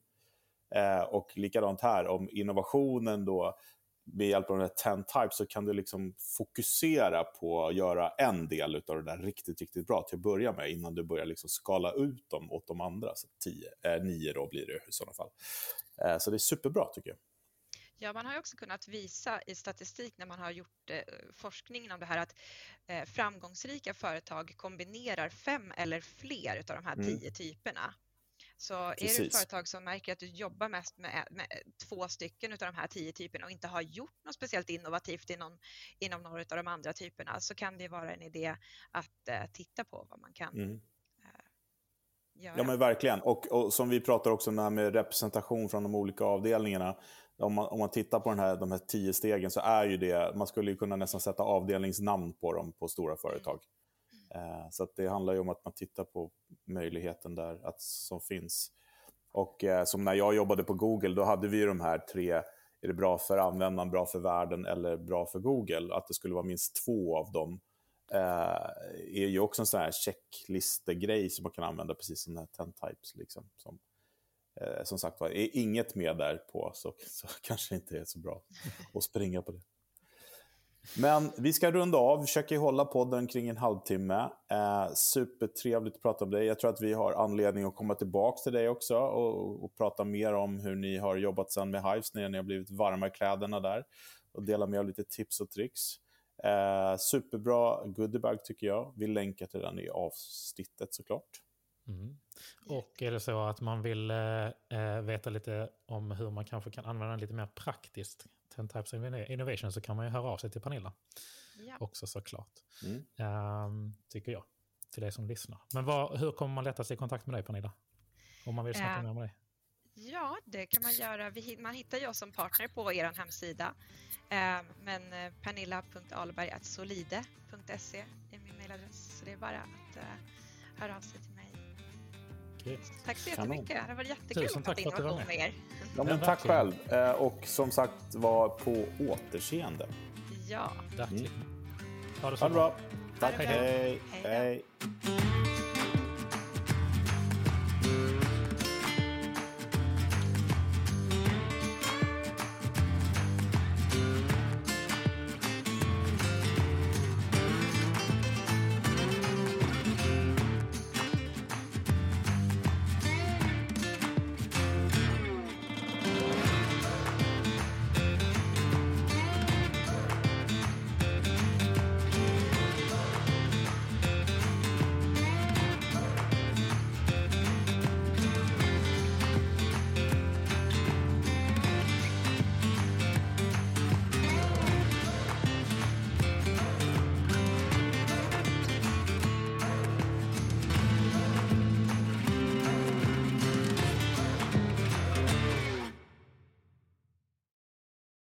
Eh, 0.76 1.02
och 1.02 1.32
likadant 1.36 1.82
här, 1.82 2.08
om 2.08 2.30
innovationen 2.32 3.26
då 3.26 3.58
med 4.04 4.28
hjälp 4.28 4.50
av 4.50 4.58
den 4.58 4.70
här 4.84 4.96
10 4.96 5.04
types 5.04 5.38
så 5.38 5.46
kan 5.46 5.66
du 5.66 5.74
liksom 5.74 6.14
fokusera 6.38 7.24
på 7.24 7.68
att 7.68 7.76
göra 7.76 8.10
en 8.10 8.48
del 8.48 8.76
av 8.76 8.96
det 8.96 9.04
där 9.04 9.18
riktigt, 9.18 9.62
riktigt 9.62 9.88
bra 9.88 10.06
till 10.10 10.16
att 10.16 10.22
börja 10.22 10.52
med 10.52 10.72
innan 10.72 10.96
du 10.96 11.04
börjar 11.04 11.26
liksom 11.26 11.50
skala 11.50 11.94
ut 11.94 12.30
dem 12.30 12.52
åt 12.52 12.68
de 12.68 12.82
andra. 12.82 13.16
Så 13.16 13.28
tio, 13.44 13.70
eh, 13.84 14.04
nio 14.04 14.34
då 14.34 14.48
blir 14.48 14.66
det 14.66 14.74
i 14.74 14.92
sådana 14.92 15.14
fall. 15.14 15.30
Eh, 16.06 16.18
så 16.18 16.30
det 16.30 16.36
är 16.36 16.40
superbra 16.40 16.86
tycker 16.94 17.10
jag. 17.10 17.18
Ja, 18.04 18.14
man 18.14 18.26
har 18.26 18.40
också 18.40 18.58
kunnat 18.58 18.88
visa 18.88 19.42
i 19.48 19.56
statistik 19.56 20.18
när 20.18 20.26
man 20.26 20.40
har 20.40 20.52
gjort 20.52 20.90
eh, 20.90 21.02
forskning 21.34 21.92
om 21.92 22.00
det 22.00 22.06
här 22.06 22.18
att 22.18 22.36
eh, 22.88 23.06
framgångsrika 23.06 23.94
företag 23.94 24.54
kombinerar 24.58 25.30
fem 25.30 25.74
eller 25.78 26.02
fler 26.02 26.58
av 26.58 26.76
de 26.76 26.86
här 26.86 26.94
mm. 26.94 27.06
tio 27.06 27.32
typerna. 27.32 27.94
Så 28.58 28.94
Precis. 29.00 29.20
är 29.20 29.24
det 29.24 29.30
företag 29.30 29.68
som 29.68 29.84
märker 29.84 30.14
att 30.14 30.20
du 30.20 30.28
jobbar 30.28 30.70
mest 30.70 30.98
med, 30.98 31.28
med, 31.32 31.48
två 31.90 32.08
stycken 32.08 32.52
av 32.52 32.58
de 32.58 32.76
här 32.76 32.88
tio 32.88 33.12
typerna 33.12 33.46
och 33.46 33.52
inte 33.52 33.68
har 33.68 33.82
gjort 33.82 34.26
något 34.26 34.36
speciellt 34.36 34.70
innovativt 34.70 35.30
inom, 35.30 35.58
inom 36.00 36.24
några 36.24 36.40
av 36.40 36.58
de 36.58 36.68
andra 36.68 36.94
typerna 36.94 37.40
så 37.40 37.56
kan 37.56 37.78
det 37.78 37.88
vara 37.88 38.14
en 38.14 38.22
idé 38.22 38.56
att 38.92 39.30
uh, 39.30 39.52
titta 39.54 39.84
på 39.84 40.08
vad 40.10 40.20
man 40.20 40.34
kan 40.34 40.54
mm. 40.54 40.72
uh, 40.72 40.82
göra. 42.34 42.58
Ja 42.58 42.64
men 42.64 42.80
verkligen. 42.80 43.22
Och, 43.22 43.52
och, 43.52 43.74
som 43.74 43.90
vi 43.90 44.02
pratar 44.02 44.32
också 44.32 44.50
om 44.50 44.76
med 44.76 44.94
representation 44.94 45.70
från 45.70 45.84
de 45.84 45.96
olika 45.96 46.24
avdelningarna. 46.24 46.96
Om 47.42 47.54
man, 47.54 47.68
om 47.68 47.80
man 47.80 47.90
tittar 47.90 48.20
på 48.20 48.30
den 48.30 48.40
här, 48.40 48.56
de 48.56 48.72
här 48.72 48.80
tio 48.88 49.14
stegen 49.14 49.52
så 49.52 49.60
är 49.60 49.86
ju 49.86 49.98
det, 49.98 50.36
man 50.36 50.48
skulle 50.48 50.72
ju 50.72 50.78
kunna 50.78 50.96
nästan 50.96 51.22
sätta 51.22 51.44
avdelningsnamn 51.44 52.34
på 52.34 52.54
dem 52.54 52.74
på 52.80 52.88
stora 52.88 53.18
företag. 53.18 53.60
Mm. 54.36 54.52
Eh, 54.52 54.68
så 54.72 54.88
det 54.96 55.08
handlar 55.08 55.34
ju 55.34 55.40
om 55.40 55.50
att 55.50 55.66
man 55.66 55.74
tittar 55.74 56.04
på 56.04 56.32
möjligheten 56.66 57.36
där 57.36 57.68
att, 57.68 57.82
som 57.82 58.22
finns. 58.22 58.72
Och 59.32 59.64
eh, 59.64 59.84
som 59.84 60.04
när 60.04 60.14
jag 60.14 60.36
jobbade 60.36 60.64
på 60.64 60.74
Google, 60.74 61.16
då 61.16 61.24
hade 61.24 61.48
vi 61.48 61.66
de 61.66 61.82
här 61.82 61.98
tre, 61.98 62.32
är 62.82 62.88
det 62.88 62.94
bra 62.94 63.18
för 63.18 63.38
användaren, 63.38 63.92
bra 63.92 64.06
för 64.06 64.20
världen 64.20 64.66
eller 64.66 64.98
bra 64.98 65.26
för 65.26 65.40
Google? 65.40 65.96
Att 65.96 66.08
det 66.08 66.14
skulle 66.14 66.34
vara 66.34 66.46
minst 66.46 66.86
två 66.86 67.18
av 67.18 67.32
dem 67.32 67.62
eh, 68.12 68.70
är 69.24 69.28
ju 69.28 69.40
också 69.40 69.62
en 69.62 69.66
sån 69.66 69.80
här 69.80 69.92
checklistegrej 69.92 71.30
som 71.30 71.44
man 71.44 71.52
kan 71.52 71.64
använda 71.64 71.96
precis 71.96 72.24
som 72.24 72.34
den 72.34 72.48
här 72.58 72.66
10 72.66 72.74
types. 72.90 73.16
Liksom, 73.16 73.50
som, 73.56 73.80
eh, 74.62 74.84
som 74.84 75.00
sagt 75.00 75.20
var, 75.20 75.30
är 75.30 75.50
inget 75.54 75.96
med 75.96 76.18
där 76.18 76.38
på 76.38 76.72
så, 76.74 76.94
så 77.08 77.28
kanske 77.42 77.76
inte 77.76 77.98
är 77.98 78.06
så 78.06 78.20
bra 78.20 78.42
att 78.94 79.04
springa 79.04 79.42
på 79.42 79.52
det. 79.52 79.62
Men 80.98 81.32
vi 81.38 81.54
ska 81.54 81.72
runda 81.72 81.98
av, 81.98 82.20
vi 82.20 82.26
försöker 82.26 82.58
hålla 82.58 82.86
podden 82.86 83.28
kring 83.28 83.50
en 83.50 83.58
halvtimme. 83.58 84.30
Eh, 84.52 84.88
supertrevligt 84.94 85.96
att 85.96 86.02
prata 86.02 86.26
om 86.26 86.32
dig. 86.32 86.46
Jag 86.46 86.60
tror 86.60 86.70
att 86.70 86.82
vi 86.82 86.94
har 86.94 87.14
anledning 87.14 87.64
att 87.64 87.76
komma 87.76 87.96
tillbaka 87.96 88.42
till 88.44 88.54
dig 88.54 88.70
också 88.70 88.98
och, 88.98 89.64
och 89.64 89.78
prata 89.78 90.04
mer 90.04 90.34
om 90.34 90.60
hur 90.60 90.76
ni 90.76 90.98
har 90.98 91.16
jobbat 91.16 91.52
sen 91.52 91.72
med 91.72 91.84
Hives 91.84 92.14
när 92.14 92.30
ni 92.30 92.38
har 92.38 92.44
blivit 92.44 92.72
varma 92.72 93.08
i 93.08 93.10
kläderna 93.10 93.60
där 93.60 93.84
och 94.34 94.44
dela 94.44 94.68
med 94.68 94.80
er 94.80 94.84
lite 94.84 95.04
tips 95.04 95.40
och 95.40 95.52
tricks. 95.52 95.82
Eh, 96.44 96.98
superbra 96.98 97.86
goodiebag 97.86 98.44
tycker 98.44 98.68
jag. 98.68 98.94
Vi 98.98 99.08
länkar 99.08 99.46
till 99.46 99.60
den 99.60 99.80
i 99.80 99.90
avsnittet 99.90 100.94
såklart. 100.94 101.42
Mm. 101.92 102.18
Och 102.66 103.02
är 103.02 103.12
det 103.12 103.20
så 103.20 103.44
att 103.44 103.62
man 103.62 103.82
vill 103.82 104.12
eh, 104.12 104.48
eh 104.70 105.02
veta 105.02 105.30
lite 105.30 105.70
om 105.86 106.12
hur 106.12 106.30
man 106.30 106.46
kanske 106.46 106.72
kan 106.72 106.86
använda 106.86 107.12
den 107.12 107.20
lite 107.20 107.34
mer 107.34 107.46
praktiskt 107.46 108.28
10 108.56 108.68
Types 108.68 108.94
of 108.94 109.30
Innovation 109.30 109.72
så 109.72 109.82
kan 109.82 109.96
man 109.96 110.06
ju 110.06 110.12
höra 110.12 110.28
av 110.28 110.38
sig 110.38 110.52
till 110.52 110.62
Pernilla. 110.62 110.94
Ja. 111.68 111.78
Också 111.80 112.08
såklart. 112.08 112.60
Mm. 112.84 113.06
Um, 113.66 113.96
tycker 114.10 114.32
jag. 114.32 114.44
Till 114.92 115.02
dig 115.02 115.12
som 115.12 115.28
lyssnar. 115.28 115.60
Men 115.74 115.86
vad, 115.86 116.20
hur 116.20 116.32
kommer 116.32 116.56
man 116.56 116.64
lättast 116.64 116.92
i 116.92 116.96
kontakt 116.96 117.26
med 117.26 117.36
dig 117.36 117.44
Pernilla? 117.44 117.72
Om 118.46 118.56
man 118.56 118.66
vill 118.66 118.76
snacka 118.76 118.98
uh, 118.98 119.04
mer 119.04 119.14
med 119.14 119.24
dig. 119.24 119.36
Ja, 119.94 120.38
det 120.46 120.66
kan 120.66 120.84
man 120.84 120.94
göra. 120.94 121.30
Vi, 121.30 121.58
man 121.58 121.74
hittar 121.74 121.98
ju 121.98 122.08
oss 122.08 122.18
som 122.18 122.32
partner 122.32 122.68
på 122.68 122.94
er 122.94 123.14
hemsida. 123.18 123.68
Uh, 123.68 123.74
men 124.84 125.14
uh, 125.14 125.34
pernilla.alberg.solide.se 125.42 128.06
är 128.32 128.40
min 128.40 128.56
mejladress. 128.58 129.20
Så 129.20 129.26
det 129.26 129.32
är 129.32 129.38
bara 129.38 129.62
att 129.62 129.98
uh, 129.98 130.04
höra 130.78 130.98
av 130.98 131.02
sig 131.02 131.20
till. 131.20 131.31
Tack 133.06 133.18
så 133.18 133.30
jättemycket. 133.30 133.88
Det 133.88 133.94
varit 133.94 134.08
jättekul 134.08 134.44
Tusen 134.44 134.60
att 134.60 134.66
prata 134.66 134.82
innovation 134.82 135.22
med 135.28 135.36
er. 135.36 135.54
Ja, 135.98 136.04
men 136.04 136.20
tack 136.20 136.40
själv. 136.40 136.74
Eh, 136.92 137.12
och 137.12 137.40
som 137.46 137.72
sagt 137.72 138.16
var 138.16 138.50
på 138.50 138.86
återseende. 139.00 139.88
Ja. 140.50 140.72
Verkligen. 140.98 141.26
Mm. 141.26 141.46
Ha 142.22 142.32
det 142.32 142.38
så 142.38 142.46
ha 142.46 142.50
bra. 142.50 142.70
bra. 142.70 142.78
Tack. 143.20 143.34
Hej. 143.38 144.00
hej. 144.12 144.22
hej. 144.24 145.51